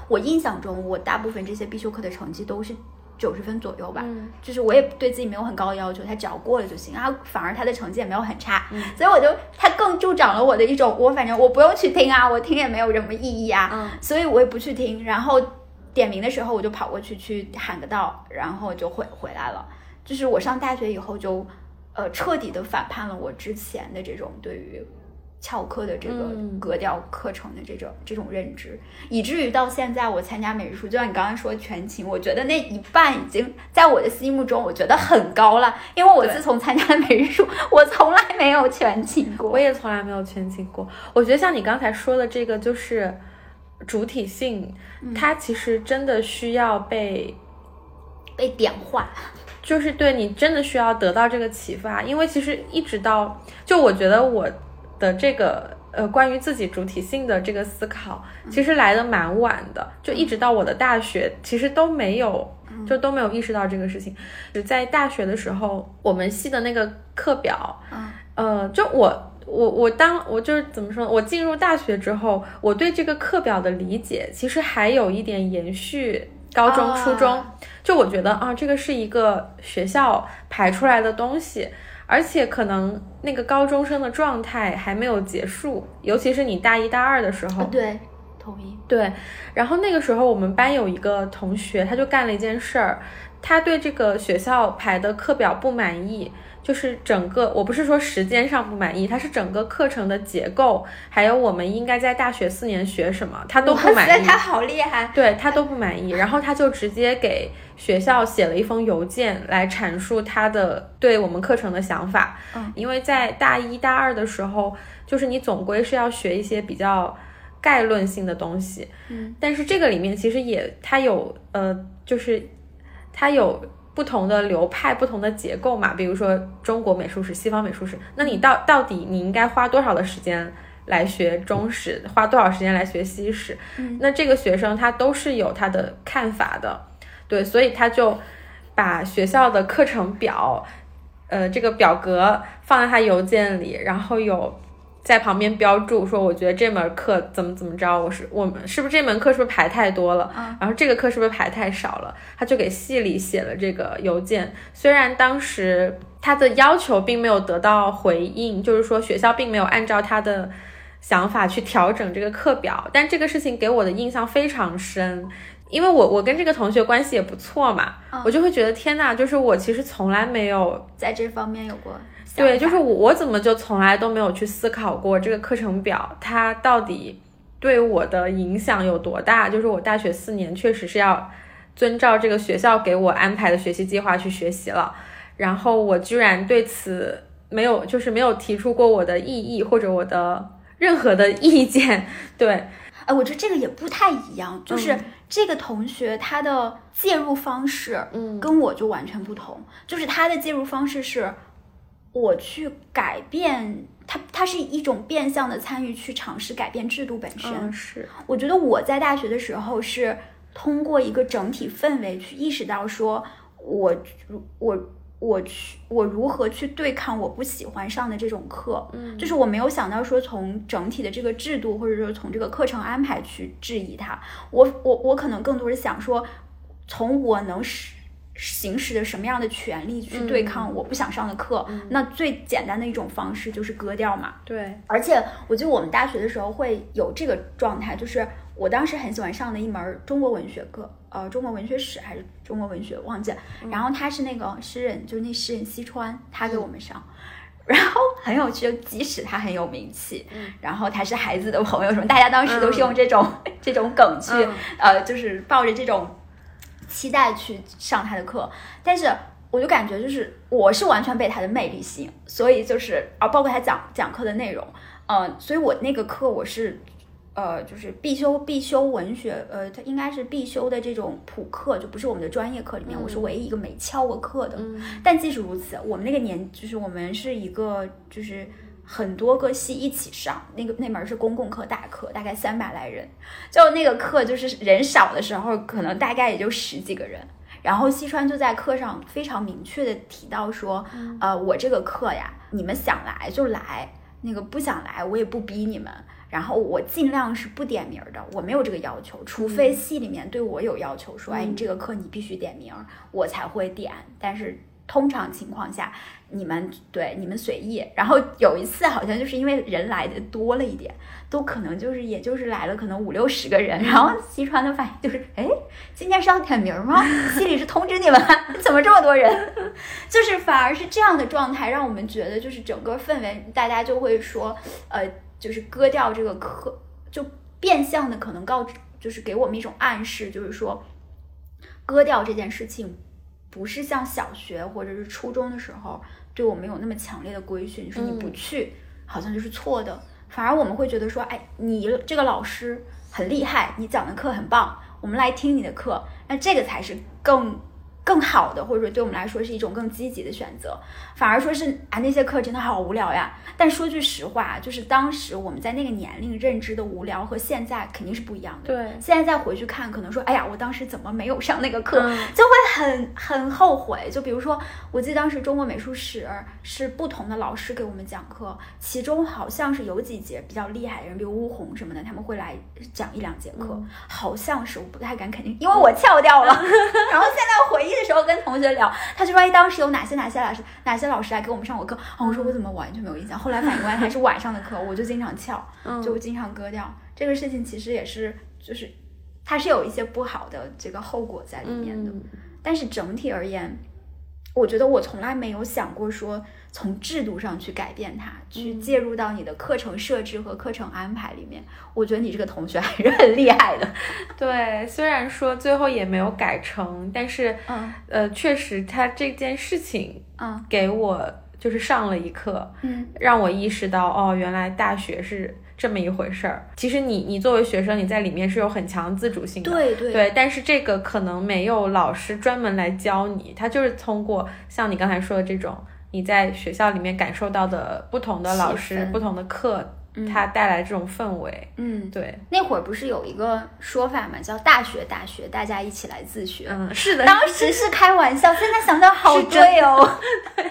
[0.07, 2.75] 我印象中我大部分这些必修课的成绩都是
[3.17, 15.41] 九十分左右吧，嗯就是我也对自己没有很高的要求，他只要过了就行，然后反而他的成绩也没有很差，嗯所以我就他更助长了我的一种，我反正我不用去听啊，我听也没有什么意义啊，嗯所以我也不去听，然后
[15.93, 19.67] 点名的时候我就跑过去去喊个到，然后就回回来了。
[20.05, 21.45] 就是我上大学以后就，
[21.93, 24.85] 呃，彻底的反叛了我之前的这种对于
[25.39, 26.59] 翘课的这个嗯。
[26.59, 39.51] 格调课程的这种、这种认知，以至于到现在我参加美术，就像你刚刚说全勤，我觉得那一半已经在我的心目中，我觉得很高了，因为我自从参加了美术，我从来没有全勤过。
[39.51, 40.87] 我也从来没有全勤过。
[41.13, 43.15] 我觉得像你刚才说的这个，就是
[43.85, 44.73] 主体性，
[45.13, 47.35] 它其实真的需要被，
[48.35, 49.07] 被点化，
[49.61, 54.49] 就是对你真的需要得到这个启发，因为其实一直到，就我觉得我
[54.99, 55.75] 的这个。
[55.93, 62.55] 呃，关于自己主体性的这个思考，其实来的蛮晚的，就一直到我的大学，其实都没有，
[62.85, 64.15] 就都没有意识到这个事情。
[64.53, 71.09] 就在大学的时候，我们系的那个课表，嗯呃，就我我我当我就是怎么说呢？
[71.09, 77.43] 我进入大学之后，我对这个课表的理解其实还有一点延续高中、啊初中。
[77.83, 81.67] 就我觉得啊，这个是一个学校排出来的东西，
[82.07, 87.65] 而且可能那个高中生的状态还没有结束，尤其是你大一大二的时候。
[87.65, 87.99] 对，
[88.39, 88.75] 同意。
[88.87, 89.11] 对，
[89.53, 92.99] 然后那个时候我们班有一个同学，他就干了一件事儿，
[93.41, 96.31] 他对这个学校排的课表不满意，
[96.67, 104.25] 就是整个我不是说时间上不满意，他是整个课程的结构，还有我们应该在大学四年学什么，他都不满意。
[104.25, 105.09] 他好厉害。
[105.15, 112.37] 对他都不满意，然后他就直接给学校写了一封邮件来阐述他的对我们课程的想法。
[112.53, 114.75] 嗯，因为在大一大二的时候，
[115.05, 117.17] 就是你总归是要学一些比较
[117.61, 118.85] 概论性的东西。
[119.07, 121.73] 嗯，但是这个里面其实也他有呃，
[122.05, 122.45] 就是
[123.13, 123.63] 他有。
[123.97, 130.53] 不同的流派、不同的结构嘛，比如说中国美术史、西方美术史，那你到到底你应该花多少的时间
[130.85, 133.57] 来学中史，花多少时间来学西史？
[133.77, 136.79] 嗯那这个学生他都是有他的看法的，
[137.27, 138.15] 对，所以他就
[138.75, 140.63] 把学校的课程表，
[141.29, 144.59] 呃，这个表格放在他邮件里，然后有
[145.07, 150.29] 在旁边标注说，我觉得这门课怎么怎么着，我是我们是不是这门课是不是排太多了？
[150.59, 152.13] 然后这个课是不是排太少了？
[152.37, 154.53] 他就给系里写了这个邮件。
[154.73, 160.49] 虽然当时他的要求并没有得到回应，就是说学校并没有按照他的
[160.99, 165.25] 想法去调整这个课表，但这个事情给我的印象非常深，
[165.69, 167.93] 因为我我跟这个同学关系也不错嘛，
[168.25, 171.97] 我就会觉得天呐，就是我其实从来没有在这方面有过。
[172.37, 177.19] 对，就是我，我怎么就从来都没有去思考过这个课程表，它到底
[177.59, 179.49] 对我的影响有多大？
[179.49, 181.31] 就是我大学四年确实是要
[181.75, 184.93] 遵照这个学校给我安排的学习计划去学习了，
[185.35, 190.47] 然后我居然对此没有，就是没有提出过我的异议或者我的
[190.77, 192.05] 任何的意见。
[192.37, 192.67] 对，
[193.05, 194.95] 哎，我觉得这个也不太一样，就是
[195.27, 201.33] 这个同学他的介入方式，嗯，跟我就完全不同，就是他的介入方式是。
[202.21, 207.71] 我去改变它，它是一种变相的参与，去尝试改变制度本身。
[207.71, 210.17] 是，我觉得我在大学的时候是
[210.53, 213.23] 通过一个整体氛围去意识到，说
[213.57, 213.95] 我
[214.59, 214.77] 我
[215.19, 218.87] 我去我如何去对抗我不喜欢上的这种课。
[218.93, 224.19] 嗯，就是我没有想到说从整体的这个制度，或者说从这个课程安排去质疑它。
[224.51, 226.25] 我我我可能更多是想说，
[226.87, 227.96] 从我能使。
[228.37, 231.67] 行使着什么样的权利去对抗我不想上的课？
[231.89, 234.35] 那最简单的一种方式就是割掉嘛。
[234.45, 243.37] 对，而且我记得我们大学的时候会有这个状态，就是我当时很喜欢上的一门中国文学课，呃，中国文学史还是中国文学忘记了。
[243.71, 247.03] 然后他是那个诗人，就是那诗人西川，他给我们上。
[247.65, 250.27] 然后很有趣，即使他很有名气，
[250.61, 253.25] 然后他是孩子的朋友什么，大家当时都是用这种
[253.59, 254.31] 这种梗去，
[254.77, 256.07] 呃，就是抱着这种。
[256.87, 258.49] 期待去上他的课，
[258.83, 259.07] 但是
[259.51, 264.65] 我就感觉就是我是完全被他的魅力吸引，所以就是啊，包括他讲讲课的内容，
[265.07, 266.79] 嗯，所以我那个课我是
[267.33, 274.57] 呃，就是必修必修文学，呃，它应该是必修的这种普课，就不是我们的专业课里面，我是唯一一个没翘过课的。
[275.03, 278.47] 但即使如此，我们那个年就是我们是一个就是。
[278.89, 283.05] 很多个系一起上，那个那门是公共课大课，大概三百来人。
[283.51, 287.19] 就那个课就是人少的时候，可能大概也就十几个人。
[287.61, 290.85] 然后西川就在课上非常明确的提到说，
[291.19, 295.91] 呃，我这个课呀，你们想来就来，那个不想来我也不逼你们。
[296.29, 302.73] 然后我尽量是不点名的，我没有这个要求，除非系里面对我有要求，说，哎，你这个课你必须点名，
[303.11, 303.91] 我才会点。
[304.17, 304.57] 但是。
[304.87, 305.91] 通常情况下，
[306.29, 307.85] 你们对你们随意。
[307.93, 310.93] 然后有一次，好像就是因为人来的多了一点，
[311.29, 313.83] 都可能就是也就是来了可能五六十个人。
[313.83, 315.45] 然后西川的反应就是：哎，
[315.93, 317.03] 今天是要点名吗？
[317.35, 318.21] 系里是通知你们，
[318.63, 319.53] 怎么这么多人？
[320.09, 325.05] 就是反而是这样的状态，让我们觉得就是整个氛围，大家就会说，呃，
[325.37, 326.73] 就是割掉这个课，
[327.11, 327.25] 就
[327.59, 328.65] 变相的可能告，
[328.99, 330.81] 就是给我们一种暗示，就是说
[331.85, 332.95] 割掉这件事情。
[333.49, 336.01] 不是像小学或者是初中的时候
[336.33, 338.73] 对我们有那么强烈的规训，就是你不去
[339.05, 347.59] 好像就是错的，反而我们会觉得说，哎，你这个老师很厉害，你讲的课很棒，我们来听你的课，那这个才是更。
[348.07, 350.79] 更好的，或者说对我们来说是一种更积极的选择，
[351.13, 353.33] 反而说是啊那些课真的好无聊呀。
[353.57, 358.73] 但说句实话，就是当时我们在那个年龄认知的无聊和现在肯定是不一样的。
[358.73, 361.99] 对，现在再回去看，可能说哎呀，我当时怎么没有上那个课，
[362.33, 364.09] 就会很很后悔。
[364.09, 364.57] 就比如说，
[364.91, 366.25] 我记得当时中国美术史
[366.63, 372.55] 是不同的老师给我们讲课，其中好像是有几节比较厉害的人，比如乌红什么的，他们会来
[372.93, 376.53] 讲一两节课，好像是我不太敢肯定，因为我翘掉了。
[377.11, 377.27] 然后
[378.49, 383.37] 同学聊，他就说：“哎，当时有哪些哪些老师，哪些老师来给我们上过课？”啊，我说我怎么完全没有印象。
[383.37, 385.67] 后来反应过来，还是晚上的课，我就经常翘，
[386.03, 386.93] 就经常割掉。
[387.15, 388.89] 这个事情其实也是，就是
[389.43, 392.11] 它是有一些不好的这个后果在里面的。
[392.63, 393.77] 但是整体而言，
[394.53, 396.43] 我觉得我从来没有想过说。
[396.71, 401.63] 从制度上去改变它，去介入到你的课程设置和课程安排里面。
[401.93, 403.87] 我觉得你这个同学还是很厉害的。
[404.37, 416.67] 对，虽然说最后也没有改成，但是，嗯，呃，确实他这件事情，嗯，给我就是上了一课，嗯，让我意识到，哦，原来大学是这么一回事儿。
[416.75, 420.31] 其实你你作为学生，你在里面是有很强自主性的，对对对。
[420.35, 425.75] 但是这个可能没有老师专门来教你，他就是通过像你刚才说的这种。
[426.17, 429.87] 你在学校里面感受到的不同的老师、不同的课，
[430.33, 431.67] 它带来这种氛围。
[431.75, 432.35] 嗯，对。
[432.49, 436.65] 那会儿不是有一个说法嘛，叫“大学大学，大家一起来自学”。
[436.73, 437.23] 嗯，是的。
[437.23, 440.19] 当时是开玩笑，现在想想好对哦。
[440.57, 440.65] 对。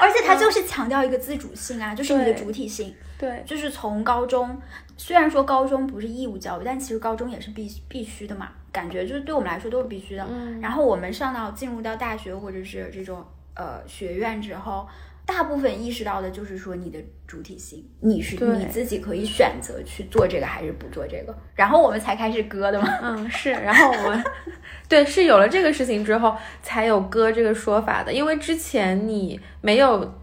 [0.00, 2.92] 而且它就是强调一个自主性啊，就是你的主体性。
[3.16, 4.60] 对，就是从高中，
[4.96, 8.48] 虽然说高中不是义务教育，但其实高中也是必必须的嘛。
[8.72, 10.26] 感觉就是对我们来说都是必须的。
[10.28, 13.24] 嗯然后我们上到进入到大学或者是这种
[13.60, 14.88] 呃学院之后，
[15.26, 21.36] 大部分意识到的就是说你的主体性，你是你自己可以选择去做这个还是不做这个。
[21.54, 22.88] 然后我们才开始割的嘛。
[23.02, 24.24] 嗯，是，然后我们
[24.88, 30.14] 对是有了这个事情之后，才有“割”这个说法的，因为之前你没有。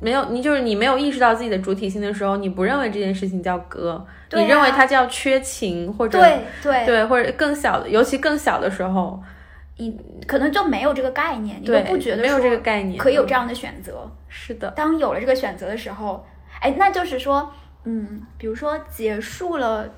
[0.00, 9.22] 没有，你就是你没有意识到自己的主体性的时候，你不认为这件事情叫割，对你认为啊它叫缺勤或者对对，对或者更小的，尤其更小的时候，
[9.76, 14.10] 你可能就没有这个概念，你就，不觉得没有这个说概念，可以有这样的选择。
[14.28, 16.24] 是的，当有了这个选择的时候，
[16.60, 17.52] 哎，那就是说，
[17.84, 19.88] 嗯，比如说结束了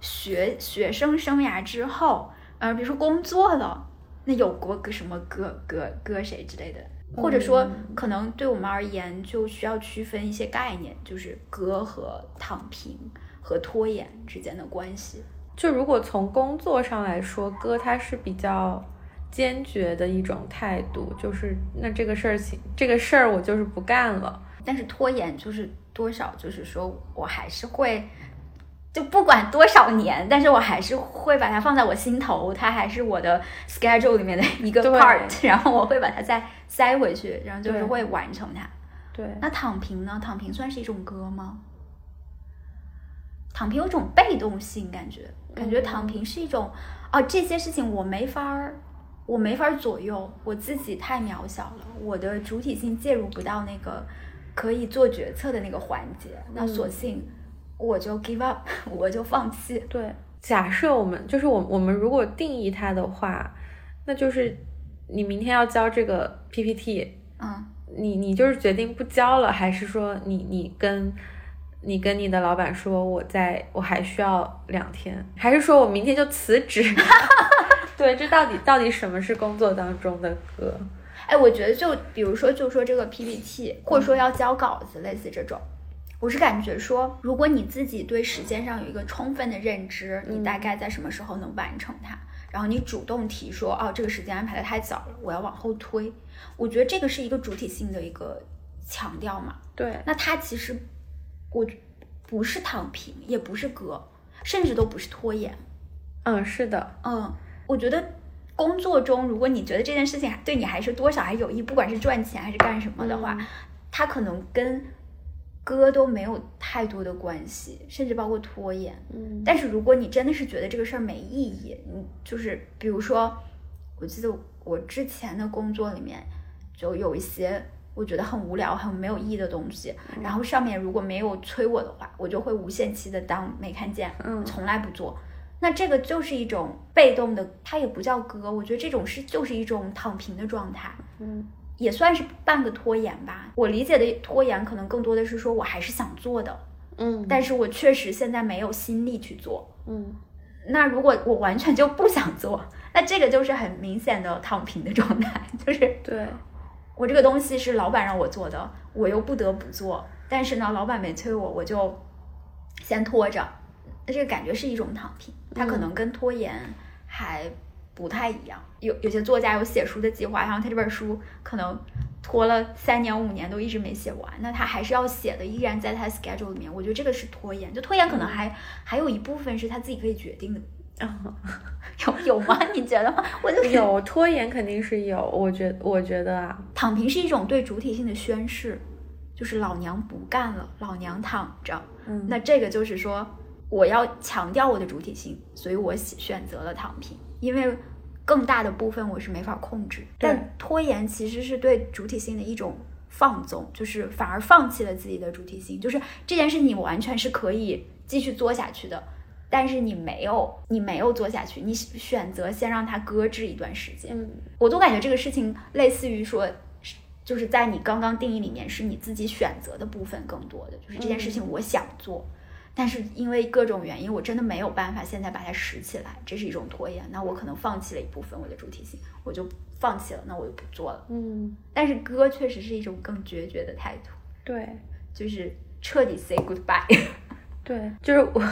[0.00, 3.86] 学学生生涯之后，呃，比如说工作了，
[4.24, 6.80] 那有过个什么割割割谁之类的，
[7.20, 12.98] 或者说可能对我们而言就需要区分一些概念，就是割和躺平
[13.42, 15.22] 和拖延之间的关系。
[15.54, 18.84] 就如果从工作上来说，割它是比较
[19.30, 24.42] 坚决的一种态度，就是那这个事儿情，这个事儿我就是不干了。
[24.64, 28.08] 但是拖延就是多少，就是说我还是会，
[28.92, 38.68] 就不管多少年，但是我还是会把它放在我心头，它还是我的 schedule 里面的一个对 part，然后我会把它再塞回去，然后就是会完成它。
[39.12, 40.20] 对，那躺平呢？
[40.22, 41.58] 躺平算是一种歌吗？
[43.54, 45.22] 躺平有种被动性，感觉
[45.54, 46.70] 感觉躺平是一种
[47.12, 48.74] 哦，这些事情我没法儿，
[49.26, 54.04] 我没法左右，我自己太渺小了，我的主体性介入不到那个
[54.54, 57.26] 可以做决策的那个环节，那索性
[57.76, 59.82] 我就 give up， 我就放弃。
[59.88, 63.52] 对，假设我们就是我我们如果定义它的话，
[64.06, 64.56] 那就是
[65.08, 67.66] 你明天要交这个 PPT，嗯，
[67.98, 71.12] 你你就是决定不交了，还是说你你跟
[71.80, 76.82] 你跟你的老板说我在我还需要两天，还是说我明天就辞职？
[77.98, 80.78] 对，这到底到底什么是工作当中的歌？
[81.26, 85.60] 哎，我觉得就比如说，就说这个 PPT，或者说要交稿子，类似这种，
[86.20, 92.16] 我是感觉说，如果你自己对时间上有一个充分的认知，你大概在什么时候能完成它，
[92.50, 96.12] 然后你主动提说，哦，这个时间安排的太早了，我要往后推，
[96.56, 98.40] 我觉得这个是一个主体性的一个
[98.86, 99.56] 强调嘛。
[99.74, 100.76] 对，那它其实
[101.50, 101.66] 我
[102.26, 104.00] 不是躺平，也不是割，
[104.44, 105.56] 甚至都不是拖延。
[106.22, 107.32] 嗯，是的，嗯，
[107.66, 108.02] 我觉得
[108.54, 113.46] 工作中，如果你觉得这件事情还对你还是多少还有益，不管是赚钱还是干什么的话，嗯
[113.90, 114.84] 它可能跟
[115.64, 118.94] 歌都没有太多的关系，甚至包括拖延。
[119.12, 123.34] 嗯，但是如果你真的是觉得这个事儿没意义，你就是比如说，
[123.98, 124.30] 我记得
[124.64, 126.22] 我之前的工作里面
[126.76, 127.60] 就有一些
[127.94, 135.18] 我觉得很无聊、很没有意义的东西，然后上面如果没有催我的话，我就会无限期的当没看见，嗯从来不做。
[135.60, 140.90] 那这个就是一种被动的，它也不叫割，我觉得这种是就是一种躺平的状态。
[141.18, 141.46] 嗯
[141.78, 143.52] 也算是半个拖延吧。
[143.54, 146.58] 我理解的拖延可能更多的是说我还是想做的，
[146.96, 149.70] 嗯，但是我确实现在没有心力去做。
[149.86, 150.14] 嗯
[150.68, 152.64] 那如果我完全就不想做，
[152.94, 156.26] 那这个就是很明显的躺平的状态，就是对，
[156.96, 161.94] 我这个东西是老板让我做的，我又不得不做，但是呢，老板没催我，我就
[162.82, 163.46] 先拖着。
[164.06, 166.54] 那这个感觉是一种躺平，它可能跟拖延
[167.06, 167.50] 还
[167.94, 168.62] 不太一样。
[168.80, 171.78] 有有些作家有写书的计划，然后他这本书可能
[172.22, 176.72] 拖了三年五年都一直没写完，那他还是要写的，依然在他 schedule 里面。
[176.72, 180.60] 我觉得这个是拖延，就拖延可能还、还有一部分是他自己可以决定的。
[182.06, 182.58] 有有吗？
[182.74, 183.22] 你觉得吗？
[183.42, 188.80] 我就有拖延肯定是有，我觉我觉得啊，躺平是一种对主体性的宣誓，
[189.34, 191.82] 就是老娘不干了，老娘躺着。
[192.06, 193.26] 嗯那这个就是说，
[193.68, 197.76] 我要强调我的主体性，所以我选选择了躺平，因为
[198.24, 200.02] 更大的部分我是没法控制。
[200.18, 202.76] 对但拖延其实是对主体性的一种
[203.08, 209.02] 放纵，就是反而放弃了自己的主体性，就是这件事你完全是可以继续做下去的。
[209.48, 214.10] 但是你没有，你没有做下去，你选择先让它搁置一段时间。
[214.12, 216.44] 嗯我都感觉这个事情类似于说，
[216.82, 222.26] 是就是在你刚刚定义里面是你自己选择的部分更多的，就是这件事情我想做，
[222.76, 227.02] 但是因为各种原因，我真的没有办法现在把它拾起来，这是一种拖延。
[227.10, 229.48] 那我可能放弃了一部分我的主体性，我就
[229.80, 231.04] 放弃了，那我就不做了。
[231.08, 234.10] 嗯，但是歌确实是一种更决绝的态度，
[234.44, 234.68] 对。
[235.14, 235.50] 就是
[235.80, 236.84] 彻底 say goodbye。
[237.64, 238.42] 对，就是我，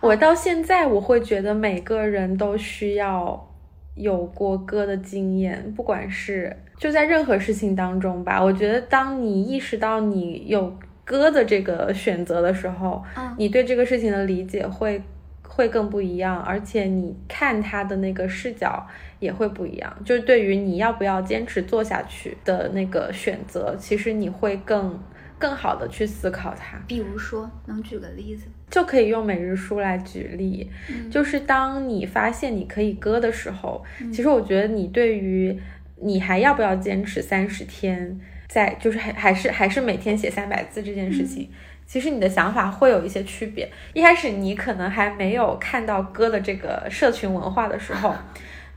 [0.00, 3.54] 我到现在我会觉得每个人都需要
[3.94, 10.74] 有过歌的经验，不管是就在任何事情当中吧，我觉得当你意识到你有
[11.06, 15.00] 歌的这个选择的时候，嗯你对这个事情的理解会
[15.42, 18.86] 会更不一样，而且你看他的那个视角
[19.20, 19.96] 也会不一样。
[20.04, 25.00] 就是对于你要不要坚持做下去的那个选择，其实你会更
[25.38, 26.76] 更好的去思考它。
[26.88, 28.46] 比如说，能举个例子？
[28.68, 35.56] 就可以用每日书来举例，嗯就是当你发现你可以割的时候，其实我觉得你对于
[36.02, 41.48] 你还要不要坚持三十天，在就是还还是还是每天写三百字这件事情。
[41.86, 43.68] 其实你的想法会有一些区别。
[43.92, 48.12] 一开始你可能还没有看到哥的这个社群文化的时候，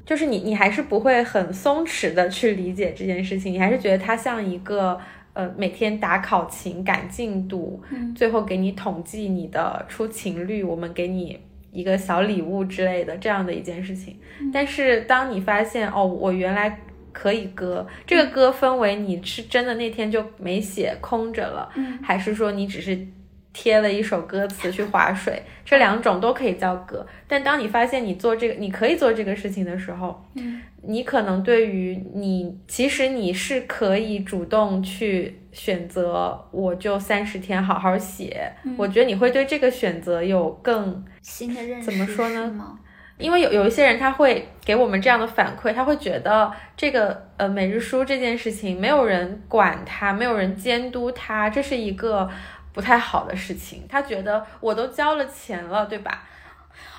[0.05, 4.99] 就是你你还是不会很松弛的去理解这件事情，你还是觉得它像一个
[5.33, 11.39] 呃每天打考勤赶进度，嗯最后给你统计你的出勤率，我们给你
[11.71, 14.15] 一个小礼物之类的这样的一件事情。
[14.53, 16.79] 但是当你发现哦，我原来
[17.13, 23.07] 可以割，这个割分为你是真的那天就没写空着了，嗯还是说你只是
[23.51, 27.05] 贴了一首歌词去划水，这两种都可以叫割。
[27.27, 38.49] 但当你发现你做这个，你可以做这个事情的时候，嗯你可能对于你，其实你是可以主动去选择，我就三十天好好写。
[38.77, 42.79] 我觉得你会对这个选择有更，新的认识怎么说呢？
[43.19, 52.29] 因为有有一些人他会给我们这样的反馈，他会觉得这个呃每日书这件事情没有人管他，没有人监督他，这是一个
[52.73, 53.85] 不太好的事情。
[53.89, 56.23] 他觉得我都交了钱了，对吧？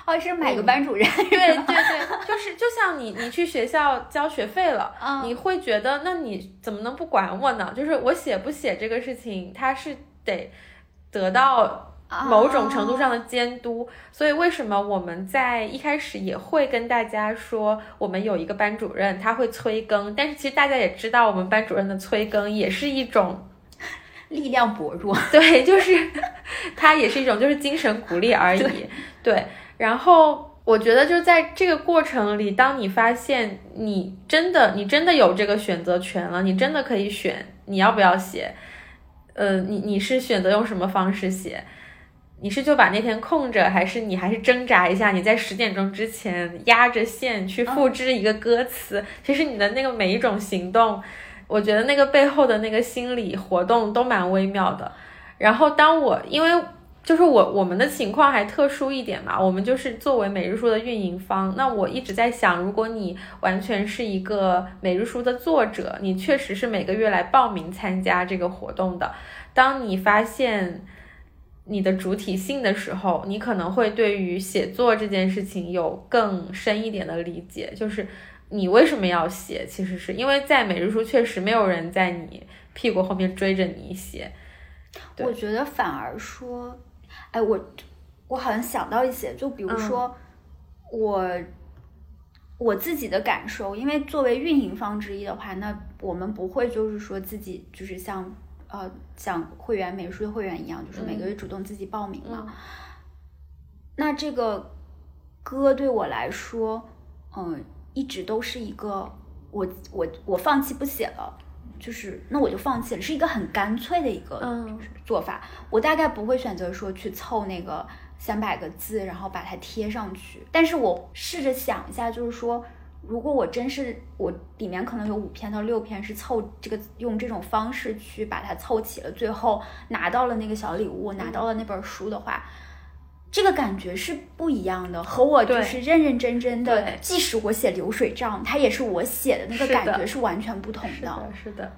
[0.05, 7.73] 哦，是买个班主任，对对对，就是就像你你去学校交学费了，嗯你会觉得那你怎么能不管我呢？
[7.75, 10.51] 就是我写不写这个事情，他是得
[11.11, 11.90] 得到
[12.27, 13.87] 某种程度上的监督。
[14.11, 23.47] 所以为什么我们在一开始也会跟大家说，我们有一个班主任，他会催更，但是其实大家也知道，我们班主任的催更也是一种
[24.29, 25.17] 力量薄弱。
[25.31, 26.09] 对，就是
[26.75, 28.85] 他也是一种就是精神鼓励而已。
[29.23, 29.45] 对，
[29.77, 38.53] 然后我觉得就在这个过程里，当你发现你真的你真的有这个选择权了，你真的可以选你要不要写，
[39.33, 41.63] 呃，你你是选择用什么方式写？
[42.43, 45.11] 你是就把那天空着，还是你还是挣扎一下？
[45.11, 49.05] 你在十点钟之前压着线去复制一个歌词？
[49.23, 50.99] 其实你的那个每一种行动，
[51.45, 54.91] 我觉得那个背后的那个心理活动都蛮微妙的。
[55.37, 56.63] 然后当我因为
[57.03, 69.11] 就是我我们的情况还特殊一点嘛，我们就是作为每日书的运营方，那我一直在想，如果你完全是一个每日书的作者，你确实是每个月来报名参加这个活动的，
[69.53, 70.83] 当你发现。
[71.71, 78.05] 你的主体性的时候，你可能会对于写作这件事情有更深一点的理解，就是
[78.49, 84.29] 你为什么要写，其实是因为在每日书确实没有人在你屁股后面追着你写。
[85.19, 85.31] 我。
[85.31, 86.77] 觉得反而说，
[87.31, 87.57] 哎，我
[88.27, 90.13] 我好像想到一些，就比如说、
[90.91, 91.25] 我
[92.57, 98.29] 我自己的感受，因为作为运营方之一的话，那我们不会就是说自己就是像
[98.71, 102.51] 呃像会员美术的会员一样，就是每个月主动自己报名嘛。
[103.97, 104.71] 那这个
[105.43, 106.89] 歌对我来说，
[107.37, 107.63] 嗯，
[107.93, 109.11] 一直都是一个
[109.51, 111.37] 我我我放弃不写了。
[111.79, 115.41] 就是那我就放弃了，是一个很干脆的一个嗯做法。
[115.71, 117.83] 我大概不会选择说去凑那个
[118.19, 120.45] 三百个字，然后把它贴上去。
[120.51, 122.63] 但是我试着想一下，就是说，
[123.01, 132.43] 如果我真是我里面可能有五篇到六篇是凑这个用这种方式去把它凑齐了，最后拿到了那个小礼物，拿到了那本书的话。
[133.33, 141.71] 这个感觉是不一样的，和我就是认认真真的，即使我写流水账，它也是我写的那个感觉是完全不同是的，是的，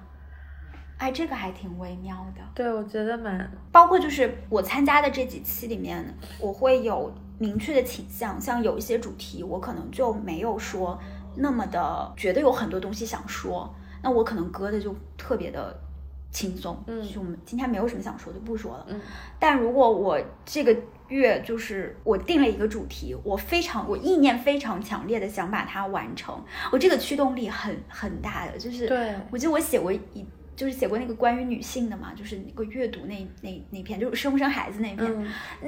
[0.98, 2.42] 哎，这个还挺微妙的。
[2.56, 6.04] 对，我觉得蛮包括就是我参加的这几期里面，
[6.40, 10.98] 我会有明确的倾向，像有一些主题，我可能就没有说
[11.36, 15.76] 那么的觉得有很多东西想说，那我可能割的就特别的
[16.30, 18.86] 轻松，嗯就我们今天没有什么想说就不说了。
[18.88, 19.00] 嗯
[19.38, 20.76] 但如果我这个
[21.08, 30.26] 月就是我定了一个主题，我非常我意念非常强烈的想把它完成，我这个驱动力很很大的，就是对我记得我写过一。
[30.56, 35.00] 就是写过那个关于女性的嘛，就是那个阅读那那那篇，就是生不生孩子那篇。
[35.00, 35.26] 嗯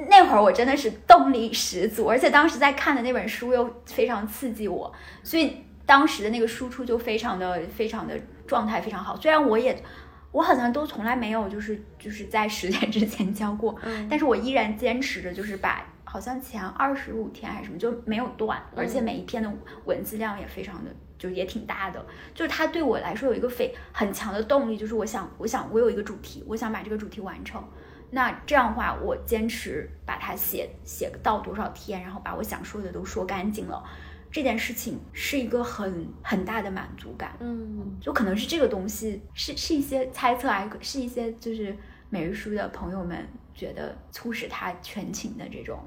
[0.09, 9.15] 那会儿我真的是动力十足，而且当时在看的那本书又非常刺激我，所以当时的那个输出就非常的非常的状态非常好。
[9.15, 9.81] 虽然我也
[10.31, 19.53] 我好像都从来没有就是就是在十点之前交过，嗯但是我依然坚持着就是把好像前二十五天还是什么就没有断，而且每一篇的
[19.83, 22.03] 文字量也非常的，就也挺大的。
[22.33, 27.61] 就是它对我来说有一个非很强的动力，就是我想，我想我有一个主题，我想把这个主题完成。
[28.09, 33.83] 那这样的话，我坚持把它写写到多少天，然后把我想说的都说干净了，
[34.31, 37.35] 这件事情是一个很很大的满足感。
[37.41, 41.75] 嗯，就可能是这个东西，是是一些猜测啊，是一些就是
[42.09, 45.77] 每日书的朋友们觉得促使他全勤的这种。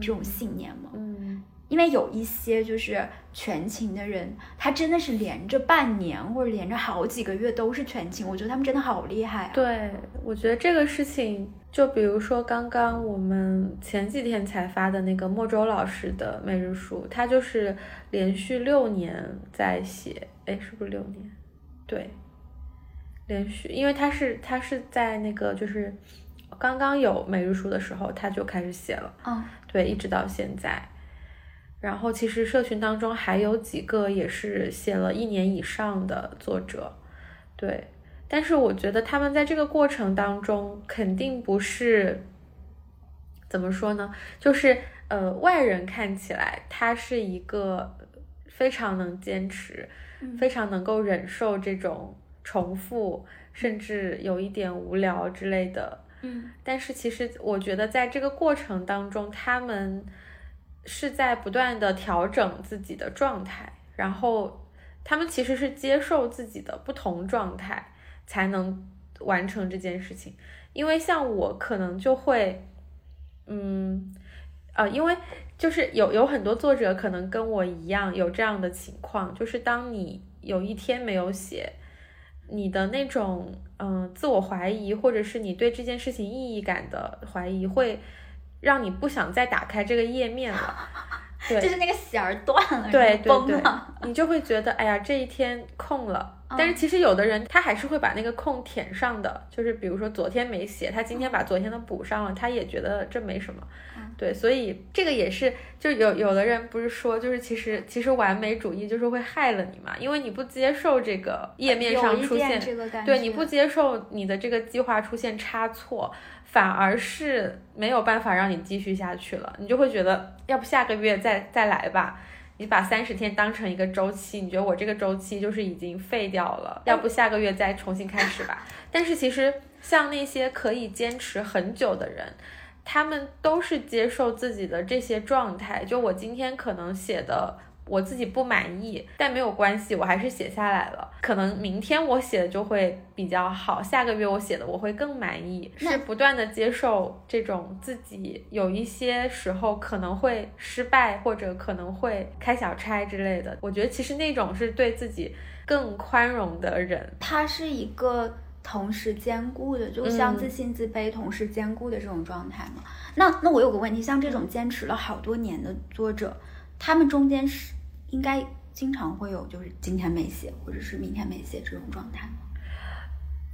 [0.00, 0.90] 这种信念吗？
[0.94, 9.50] 嗯，因为有一些就是全勤的人，他真的是连着半年或者连着好几个月都是全勤，我觉得他们真的好厉害啊。
[9.52, 9.90] 对，
[10.24, 17.76] 我觉得这个事情，就比如说刚刚我们前几天才发的那个莫舟老师的每日书，他就是
[18.10, 21.30] 连续六年在写，哎，是不是六年？
[21.86, 22.10] 对，
[23.26, 25.94] 连续，因为他是他是在那个就是
[26.58, 29.14] 刚刚有每日书的时候，他就开始写了。
[29.24, 29.44] 嗯。
[29.68, 30.80] 对，一直到现在，
[31.80, 36.96] 然后其实社群当中还有几个也是写了一年以上的作者，
[37.56, 37.88] 对，
[38.26, 42.24] 但是我觉得他们在这个过程当中肯定不是
[43.50, 44.78] 怎么说呢，就是
[45.08, 47.94] 呃外人看起来他是一个
[48.48, 49.86] 非常能坚持，
[50.38, 56.05] 非常能够忍受这种重复，甚至有一点无聊之类的。
[56.22, 60.04] 嗯，但是其实我觉得在这个过程当中，他们
[60.84, 64.66] 是在不断的调整自己的状态，然后
[65.04, 67.92] 他们其实是接受自己的不同状态，
[68.26, 68.88] 才能
[69.20, 70.34] 完成这件事情。
[70.72, 72.62] 因为像我可能就会，
[73.46, 74.14] 嗯，
[74.74, 75.16] 呃，因为
[75.58, 81.72] 就是有有很多作者可能跟我一样有这样的情况，就是当你有一天没有写。
[82.48, 88.00] 你的那种嗯自我怀疑，或者是你对这件事情意义感的怀疑，会
[88.60, 90.74] 让你不想再打开这个页面了。
[91.48, 93.62] 对，就是那个弦儿断了，对对对，
[94.02, 96.35] 你就会觉得哎呀，这一天空了。
[96.50, 103.62] 但是其实有的人他还是会把那个空填上的，就是比如说昨天没写，他今天把昨天的补上了，他也觉得这没什么。
[104.18, 112.58] 对，所以这个也是，就有有的人不是说，就是其实其实完美主义就是会害了你嘛，因为你不接受这个页面上出现，
[113.04, 116.10] 对，你不接受你的这个计划出现差错，
[116.44, 122.18] 反而是没有办法让你继续下去了，你就会觉得要不下个月再再来吧。
[122.58, 128.66] 你把三十天当成一个周期，你觉得我这个周期就是已经废掉了，要不下个月再重新开始吧？
[128.90, 132.34] 但是其实像那些可以坚持很久的人。
[132.88, 141.10] 他们都是接受自己的这些状态，就我今天可能写的我自己不满意，但没有关系，我还是写下来了。
[141.20, 145.72] 可能明天我写的就会比较好，下个月我写的我会更满意。
[145.76, 153.56] 是不断的接受这种自己有一些时候可能会失败，或者可能会开小差之类的。
[153.60, 155.34] 我觉得其实那种是对自己
[155.64, 157.12] 更宽容的人。
[157.20, 158.36] 他是一个。
[158.68, 162.82] 同时兼顾的，就像自信自卑同时兼顾的这种状态嘛。
[163.14, 166.36] 那那我有个问题，像这种坚持了好多年的作者，
[166.76, 167.75] 他们中间是
[168.10, 172.34] 应该经常会有就是今天没写，或者是明天没写这种状态吗？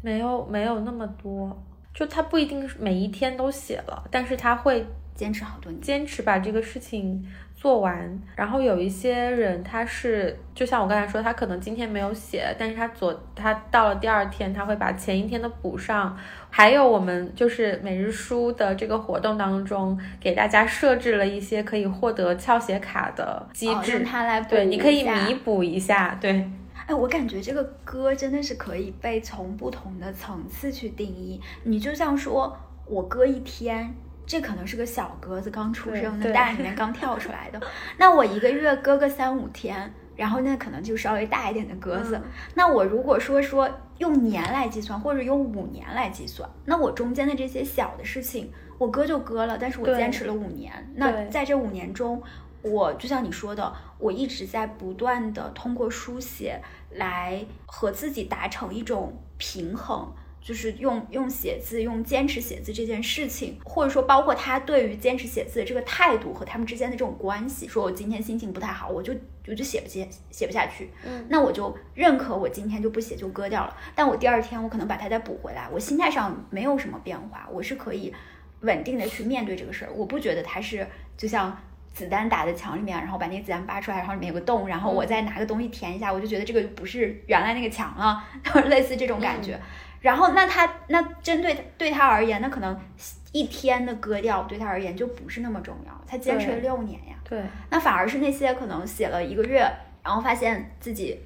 [0.02, 1.62] 没有，没有那么多。
[1.94, 7.24] 就他不一定每一天都写了，但是他会坚持好多年，坚持把这个事情。
[7.54, 16.18] 做完，然后有一些人，他是就像我刚才说，他可能今天没有写，但是他昨他到了第二天，他会把前一天的补上。
[16.50, 26.18] 还有我们就是每日书的这个活动当中，给大家设置了一些可以获得翘写卡的机制，用它来对，你可以弥补一下。
[26.20, 26.50] 对，
[26.88, 31.40] 哎，我感觉这个歌真的是可以被从不同的层次去定义。
[31.62, 33.94] 你就像说我歌一天。
[34.32, 37.60] 这可能是个小鸽子刚出生的蛋里面刚跳出来的，
[37.98, 42.18] 那我一个月割个三五天，然后那可能就稍微大一点的鸽子。
[42.54, 43.68] 那我如果说说
[43.98, 50.72] 用年来计算，或者用五年来计算，那我中间的这些小的事情，我割就割了，但是我坚持了五年。
[50.94, 52.22] 那在这五年中，
[52.62, 56.58] 我就像你说的，我一直在不断的通过书写
[56.92, 60.10] 来和自己达成一种平衡。
[60.42, 67.68] 就是用用写字，用坚持写字这件事情，或者说包括他对于坚持写字的这个态度和他们之间的这种关系。
[67.68, 69.14] 说我今天心情不太好，我就
[69.46, 73.76] 我就写不写写不下去，嗯，那我就认可我今天就不写就割掉了。
[73.94, 78.12] 但我第二天我可能把它再补回来，我心态上没有什么变化，我是可以
[78.62, 79.92] 稳定的去面对这个事儿。
[79.94, 80.84] 我不觉得它是
[81.16, 81.56] 就像
[81.92, 88.24] 子弹打在墙里面，然后把那个子弹扒出来，然后里面有个洞，然后我再拿个东西填一下，我就觉得这个不是原来那个墙了，
[88.68, 89.60] 类似这种感觉。
[90.02, 92.78] 然后，那他那针对对他而言，那可能
[93.32, 96.04] 一天的割掉对他而言就不是那么重要。
[96.06, 97.40] 他坚持了六年呀，对，
[97.70, 99.60] 那反而是那些可能写了一个月，
[100.02, 101.18] 然后发现自己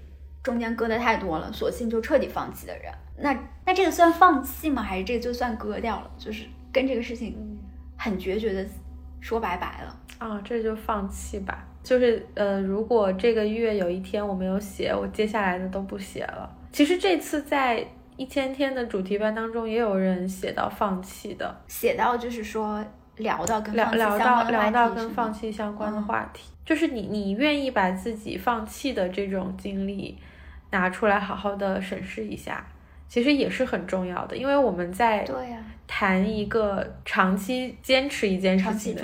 [0.42, 4.82] 中间割的太多了，索性就彻底放弃的人，那那这个算放弃吗？
[4.82, 6.10] 还是这个就算割掉了？
[6.18, 7.58] 就是跟这个事情
[7.96, 8.64] 很决绝的
[9.20, 9.98] 说拜拜了。
[10.18, 11.66] 啊，这就放弃吧。
[11.82, 16.48] 就是呃，如果这个月有一天我没有写，我接下来的都不写了。
[16.72, 22.84] 其实这次在一千天的主题班当中，也有人写到放弃的，写到就是说
[23.16, 25.06] 聊到跟放弃聊聊相关的到聊到话题是吗？
[25.06, 26.02] 跟放弃相关的嗯。
[26.04, 30.18] 话题，就是你你愿意把自己放弃的这种经历
[30.70, 32.66] 拿出来好好的审视一下，
[33.08, 38.96] 其实也是很重要的，因为我们在对呀、谈一个长期坚持一件事情。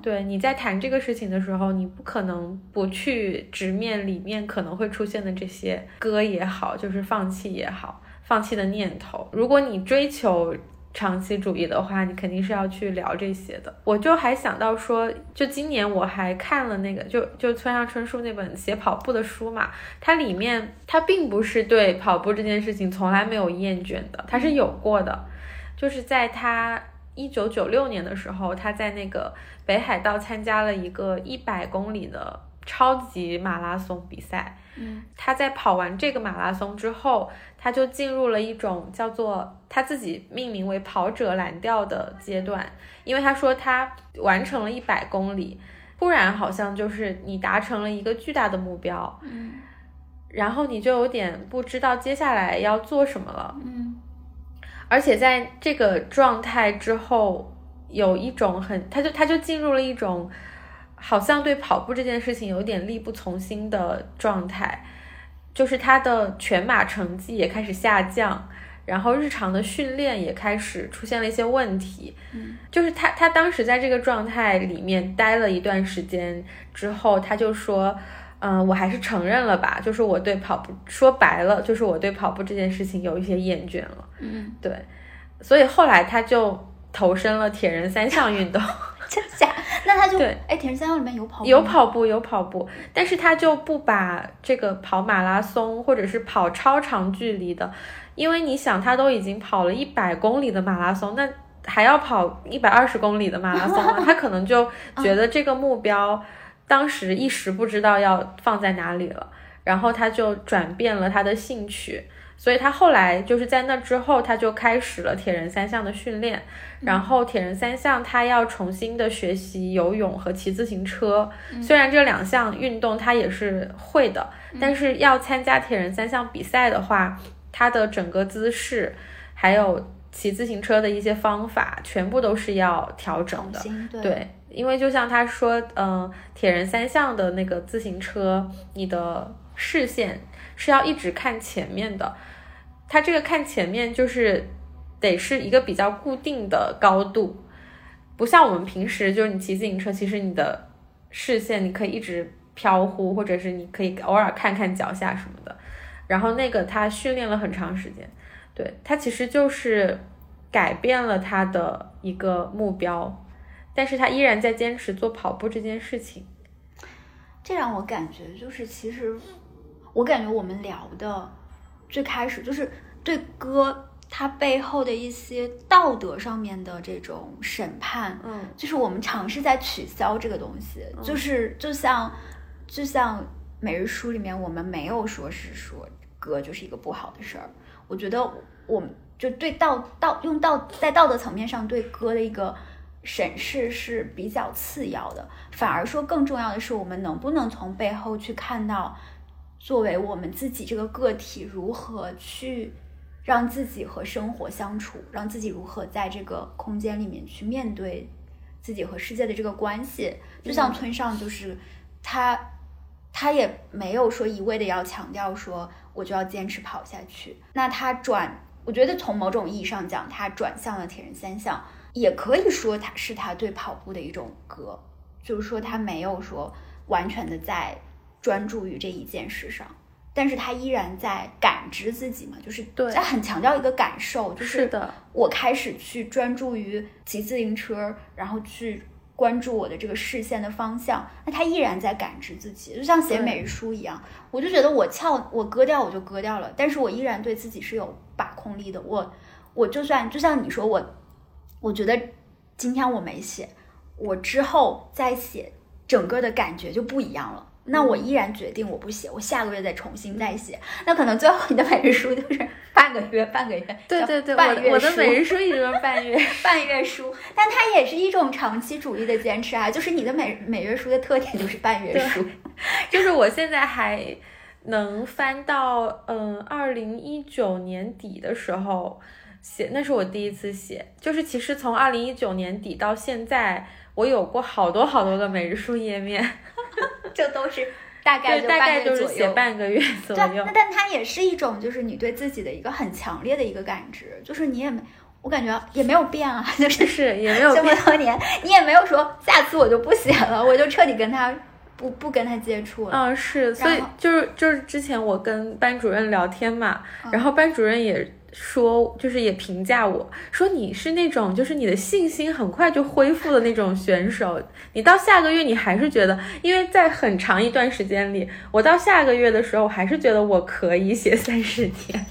[0.00, 9.26] 对，你在谈这个事情的时候，你不可能不去直面里面可能会出现的这些歌也好，就是放弃也好，放弃的念头。
[9.32, 10.54] 如果你追求
[10.94, 13.74] 长期主义的话，你肯定是要去聊这些的。
[13.82, 19.70] 我就还想到说，就今年我还看了那个，就就村上春树那本写跑步的书嘛，
[20.00, 25.24] 它里面它并不是对跑步这件事情从来没有厌倦的，它是有过的，
[25.76, 26.80] 就是在他。
[27.14, 29.34] 一九九六年的时候，他在那个
[29.66, 34.54] 北海道参加了一个一百公里的超级马拉松比赛。
[35.16, 42.64] 他在跑完这个马拉松之后，他就进入了一种叫做他自己命名为“跑者蓝调”的阶段，
[43.02, 45.58] 因为他说他完成了一百公里，
[45.98, 49.54] 突然好像就是你达成了一个巨大的目标，嗯
[50.28, 53.56] 然后你就有点不知道接下来要做什么了。
[53.64, 53.96] 嗯
[54.88, 57.52] 而且在这个状态之后，
[57.88, 60.30] 有一种很，他就他就进入了一种
[61.00, 64.84] 好像对跑步这件事情有点力不从心的状态，
[65.54, 68.48] 就是他的全马成绩也开始下降，
[68.84, 72.14] 然后日常的训练也开始出现了一些问题。
[72.32, 76.44] 嗯，就是他他当时在这个状态里面待了一段时间
[76.74, 77.98] 之后，他就说。
[78.40, 84.08] 嗯，我还是承认了吧，就是我对跑步说白了，就是我对跑步这件事情有一些厌倦了。
[84.20, 84.72] 嗯，对，
[85.40, 86.56] 所以后来他就
[86.92, 88.62] 投身了铁人三项运动，
[89.08, 89.48] 真假？
[89.86, 97.72] 那他就对哎，铁人三项里面有跑步有跑步有跑步，但是他就不把这个跑马拉松或者是跑超长距离的，
[98.14, 101.26] 因为你想他都已经跑了一百公里的马拉松，那
[101.66, 103.96] 还要跑一百二十公里的马拉松吗？
[104.04, 104.70] 他可能就
[105.02, 106.22] 觉得这个目标
[106.66, 109.26] 当时一时不知道要放在哪里了，
[109.64, 112.04] 然后他就转变了他的兴趣。
[112.38, 116.42] 所以他后来就是在那之后，他就开始了铁人三项的训练。
[116.80, 121.28] 然后铁人三项他要重新的学习游泳和骑自行车，
[121.60, 124.30] 虽然这两项运动他也是会的，
[124.60, 127.18] 但是要参加铁人三项比赛的话，
[127.50, 128.94] 他的整个姿势
[129.34, 133.60] 还有骑自行车的一些方法，全部都是要调整的。
[133.90, 140.20] 对对，因为就像他说，嗯、铁人三项的那个自行车，你的视线
[140.54, 142.14] 是要一直看前面的。
[142.88, 144.48] 它这个看前面就是
[144.98, 147.36] 得是一个比较固定的高度，
[148.16, 150.68] 不像我们平时就是你骑自行车，其实你的
[151.10, 155.56] 视线你可以一直飘忽，或者是你可以偶尔看看脚下什么的。
[156.06, 158.10] 然后那个他训练了很长时间，
[158.54, 159.98] 对他其实就是
[160.50, 163.26] 改变了他的一个目标，
[163.74, 166.26] 但是他依然在坚持做跑步这件事情。
[167.44, 169.14] 这让我感觉就是，其实
[169.92, 171.30] 我感觉我们聊的
[171.88, 172.70] 最开始就是
[173.02, 178.40] 对歌它背后的一些道德上面的这种审判，嗯。
[178.56, 182.10] 就是我们尝试在取消这个东西，就是就像
[182.66, 183.24] 就像
[183.60, 187.50] 每日书里面，我们没有说是说歌就是一个不好的事儿。
[187.86, 188.30] 我觉得
[188.66, 192.54] 我们就对道道用道在道德层面上对歌的一个
[193.02, 198.96] 审视是比较次要的，反而说更重要的是我们能不能从背后去看到，
[199.58, 202.72] 作为我们自己这个个体如何去
[203.24, 208.08] 让自己和生活相处，让自己如何在这个空间里面去面对
[208.62, 210.16] 自己和世界的这个关系。
[210.42, 211.58] 就像村上，就是
[212.02, 212.38] 他，
[213.12, 217.36] 他也没有说一味的要强调说我就要坚持跑下去。
[217.52, 224.78] 那他转，我觉得从某种意义上讲，他转向了铁人三项，也可以说他是他对跑步的一种歌，
[225.22, 226.54] 就是说他没有说
[226.86, 227.76] 完全的在
[228.20, 229.66] 专注于这一件事上。
[230.14, 238.82] 但是他依然在感知自己嘛，就是对他很强调一个感受，就是的，我开始去专注于骑自行车，然后去
[239.14, 241.08] 关注我的这个视线的方向。
[241.24, 244.02] 那他依然在感知自己，就像写对每日书一样。
[244.32, 248.80] 我就觉得我翘，我割掉我就割掉了，但是我依然对自己是有把控力的。
[248.80, 249.14] 我
[249.54, 250.94] 我就算就像你说我，
[251.60, 251.96] 我觉得
[252.56, 253.48] 今天我没写，
[253.96, 255.52] 我之后再写，
[255.86, 257.44] 整个的感觉就不一样了。
[257.68, 260.58] 那我依然决定我不写，我下个月再重新再写。
[260.86, 263.78] 那可能最后你的每日书就是半个月，半个月。
[263.86, 267.14] 对对对，半月我的每日书一直都是半月， 半月书。
[267.34, 272.24] 但它也是一种长期主义的坚持啊，就是你的每每月书的特点就是半月书。
[272.90, 274.16] 就是我现在还
[274.64, 279.00] 能翻到，嗯，二零一九年底的时候
[279.40, 280.84] 写，那是我第一次写。
[281.00, 283.66] 就是其实从二零一九年底到现在，
[283.98, 286.24] 我有过好多好多个每日书页面。
[287.12, 287.66] 这都是
[288.04, 290.44] 大概大概就是写半个月左右。
[290.46, 294.80] 那但它也是一种，就是你对自己的一个很强烈的一个感知，就是你也没，
[295.20, 301.34] 我感觉也没有变啊，就是是也没有这么多年，你也没有说下次我就不写了，我就彻底跟他
[301.76, 302.92] 不不跟他接触了。
[302.94, 308.14] 嗯，是，所以就是就是之前我跟班主任聊天嘛，然后班主任也。
[308.32, 314.40] 说就是也评价我说你是那种就是你的信心很快就恢复的那种选手，
[314.74, 322.04] 你到下个月你还是觉得，因为在很长一段时间里，我到下个月的时候还是觉得我可以写三十天。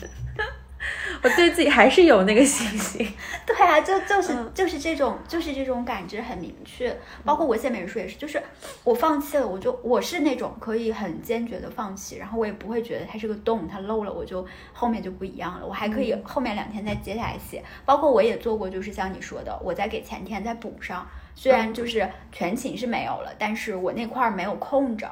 [1.28, 3.06] 我对自己还是有那个信心，
[3.46, 6.98] 对啊，就就是就是这种就是这种感知很明确。
[7.26, 8.42] 包括我写美术也是，就是
[8.86, 17.62] 我放弃了，我就我是那种可以很坚决的放弃，然后我也不会觉得它是个洞，它漏了我就后面就不一样了，我还可以后面两天再接下来写。
[17.86, 21.06] 包括我也做过，就是像你说的，我再给前天再补上，
[21.36, 25.12] 虽然就是全勤是没有了，但是我那块儿没有空着，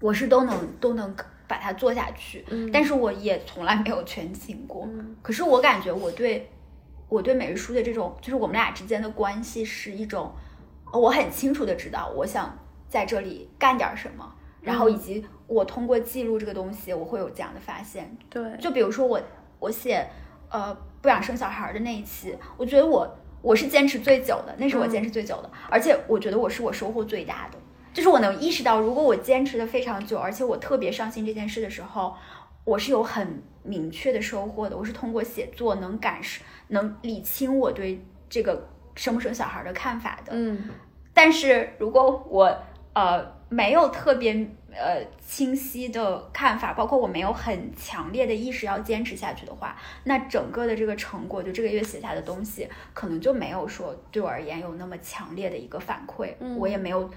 [0.00, 1.14] 我是都能都能。
[1.48, 4.86] 把它做下去，但是我也从来没有全勤过。
[5.22, 6.48] 可是我感觉我对
[7.08, 10.30] 我对美日书的这种，就是我们俩之间的关系是一种，
[10.92, 12.56] 我很清楚的知道我想
[12.88, 14.30] 在这里干点什么，
[14.60, 18.14] 然后以及我通过记录这个东西，我会有这样的发现。
[18.28, 19.18] 对，就比如说我
[19.58, 20.06] 我写
[20.50, 27.58] 呃不想生小孩的那一期，我觉得我我是坚持最久的，那是我坚持最久的，而且我觉得我是我收获最大的。
[27.98, 32.14] 就是我能意识到，如果我坚持的非常久，而且我特别上心这件事的时候，
[32.62, 34.76] 我是有很明确的收获的。
[34.76, 40.30] 我是通过写作能感受、能理清我对这个生不生小孩的看法的。
[40.32, 40.70] 嗯，
[41.12, 42.56] 但是如果我
[42.92, 44.32] 呃没有特别
[44.70, 56.32] 呃清晰的看法，包括我没有很强烈的意识要坚持下去的话，那整个的这个成果，就这个月写下的东西，可能就没有说对我而言有那么强烈的一个反馈。
[56.38, 57.10] 嗯我也没有。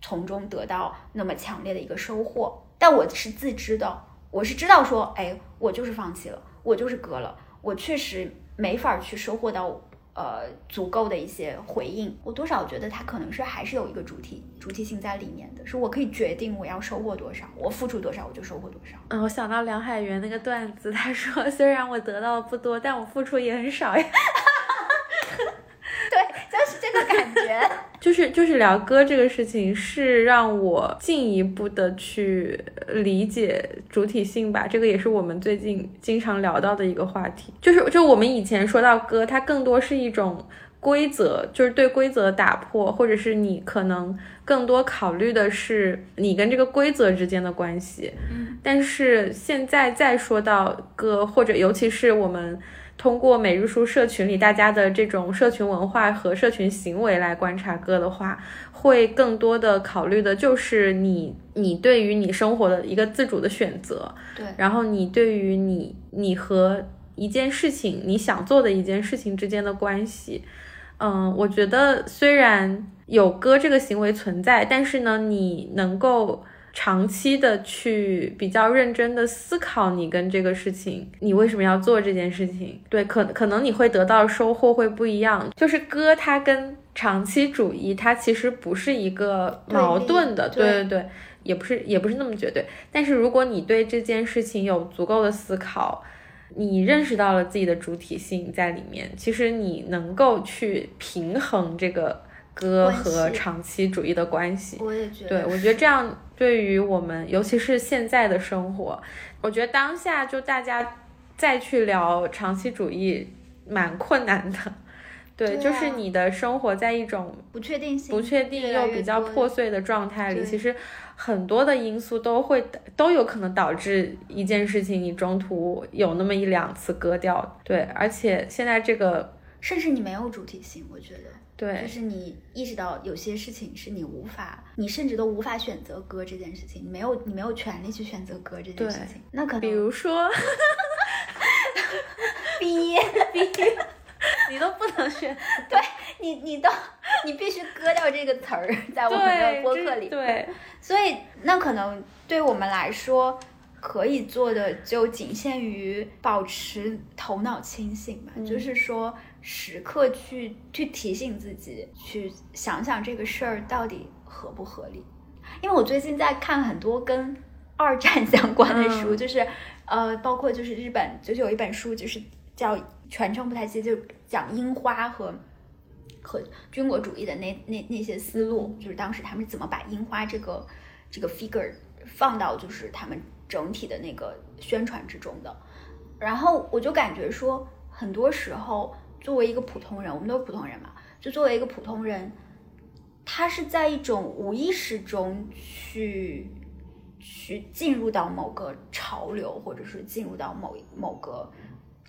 [0.00, 9.80] 从中得到那么强烈的一个收获，但我是自知的，我是知道说，哎，我就是放弃了，我就是割了，我确实没法去收获到
[10.14, 12.16] 呃足够的一些回应。
[12.22, 18.96] 我多少觉得它可能是还是有一个主体主体性在里面的，是我可以决定我要收获多少，我付出多少我就收获多少。
[19.08, 24.04] 嗯，我想到梁海源那个段子，他说 虽然我得到的不多，但我付出也很少呀。
[26.10, 26.20] 对，
[26.50, 26.78] 就是
[28.00, 34.66] 就是就是聊歌这个事情，是让我进一步的去理解主体性吧。
[34.66, 37.52] 这个也是我们最近经常聊到的一个话题。
[37.62, 40.46] 就是就我们以前说到歌，它更多是一种
[40.80, 44.14] 规则，就是对规则打破，或者是你可能
[44.44, 48.12] 更多考虑的是你跟这个规则之间的关系。
[48.30, 52.58] 嗯，但是现在再说到歌，或者尤其是我们。
[52.96, 58.38] 通过每日书社群里大家的这种社群文化和社群行为来观察歌的话，
[58.72, 70.42] 会更多的考虑的就是你你对于你生活的一个自主的选择，对，然后你对于你你和一件事情你想做的一件事情之间的关系，
[70.98, 76.44] 嗯，我觉得虽然有歌这个行为存在，但是呢，你能够。
[76.76, 82.80] 长期的去比较认真的思考你跟这个事情，你为什么要做这件事情？
[82.90, 85.48] 对，可可能你会得到收获会不一样。
[85.54, 91.06] 就是歌，它跟长期主义，它其实不是一个矛盾的，对对对，
[91.44, 92.66] 也不是也不是那么绝对。
[92.90, 96.02] 但是如果你对这件事情有足够的思考，
[96.56, 102.24] 你认识到了自己的主体性在里面，其实你能够去平衡这个。
[102.54, 109.02] 歌和长期主义的关系，我也觉得，对我觉得这样对于我们，尤其是现在的生活，
[109.40, 110.96] 我觉得当下就大家
[111.36, 113.28] 再去聊长期主义
[113.68, 114.58] 蛮困难的，
[115.36, 120.74] 对，就是你的生活在一种不确定性、不确定又比较破碎的状态里，其实
[121.16, 131.30] 很多的因素都会都有可能导致一件事情你中途有那么一两次割掉，对，而且现在这个甚至你没有主体性，我觉得。
[131.56, 139.22] 对，就是你意识到有些事情是你无法，你甚至都无法选择割这件事情，你没有，你没有权利去选择割这件事情。
[139.30, 140.28] 那可能比如说，
[142.58, 143.00] 毕业，
[143.32, 143.78] 毕业，
[144.50, 145.36] 你都不能选，
[145.68, 145.78] 对
[146.18, 146.68] 你你都
[147.24, 150.08] 你必须割掉这个词儿在我们的播客里。
[150.08, 150.48] 对，
[150.80, 153.38] 所以那可能对我们来说，
[153.80, 159.14] 可以做的就仅限于保持头脑清醒吧，就是说
[159.46, 165.04] 时刻去去提醒自己，去想想这个事儿到底合不合理。
[165.60, 167.36] 因为我最近在看很多跟
[167.76, 169.46] 二战 相关的书，就是
[169.84, 172.18] 呃，包括就是日本就是有一本书，就是
[172.56, 172.74] 叫
[173.10, 173.94] 全称不太记，就
[174.26, 175.34] 讲樱花和
[176.22, 176.42] 和
[176.72, 180.66] 军国主义的那那那些思路，就是当时他们怎么把樱花这个
[181.10, 181.70] 这个 figure
[182.06, 185.54] 放到就是他们整体的那个宣传之中的。
[186.18, 192.30] 然后我就感觉说，很多时候作为一个普通人，我们都是普通人嘛，就作为一个普通人。
[193.24, 196.46] 他是在一种无意识中去
[197.18, 201.50] 去进入到某个潮流，或者是进入到某某个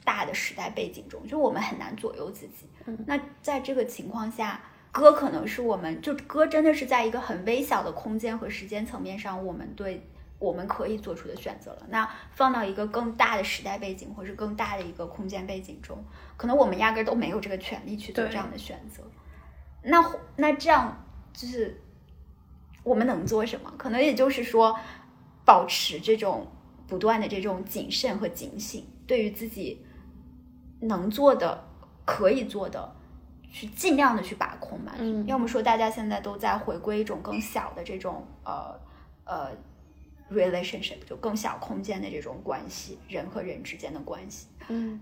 [0.04, 2.68] 大的时代背景中，就我们很难左右自己。
[3.08, 4.60] 那在这个情况下，
[4.92, 10.06] 歌可能是我们就歌真的是在一个很微小的空间和时间层面上，我们对
[10.40, 11.86] 我们可以做出的选择了。
[11.90, 16.04] 那放到一个更大的时代背景，或者更大的一个空间背景中，
[16.38, 19.04] 可能我们压根儿都没有这个权利去做这样的选择。
[19.84, 20.04] 那
[20.36, 21.02] 那这样。
[21.38, 21.82] 就是
[22.82, 23.74] 我们能做什么？
[23.78, 24.80] 可能也就是说，
[25.44, 26.48] 保持这种
[26.88, 29.86] 不断的这种谨慎和警醒，对于自己
[30.80, 31.62] 能做的、
[32.06, 32.96] 可以做的，
[33.52, 34.96] 去尽量的去把控吧。
[34.98, 38.80] 嗯，要么说大家现在都在回归一种更小的这种呃
[39.26, 39.52] 呃
[40.32, 44.48] relationship，就更小空间的这种关系，人和人之间的关系。
[44.70, 45.00] 嗯，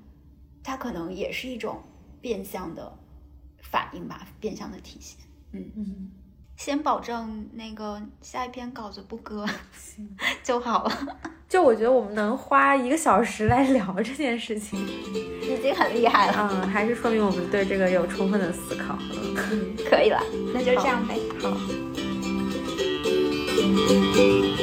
[0.64, 1.82] 它可能也是一种
[2.22, 2.98] 变相的
[3.62, 5.20] 反应吧，变相的体现。
[5.52, 6.12] 嗯嗯。
[6.56, 9.44] 先保证那个下一篇稿子不割
[10.44, 11.18] 就好了。
[11.50, 16.50] 就我觉得我们能花一个小时来聊这件事情，已经很厉害了。
[16.54, 18.96] 嗯，还是说明我们对这个有充分的思考。
[19.02, 20.22] 嗯，可以了，
[20.54, 21.18] 那就这样呗。
[21.42, 21.50] 好。
[23.88, 24.63] 感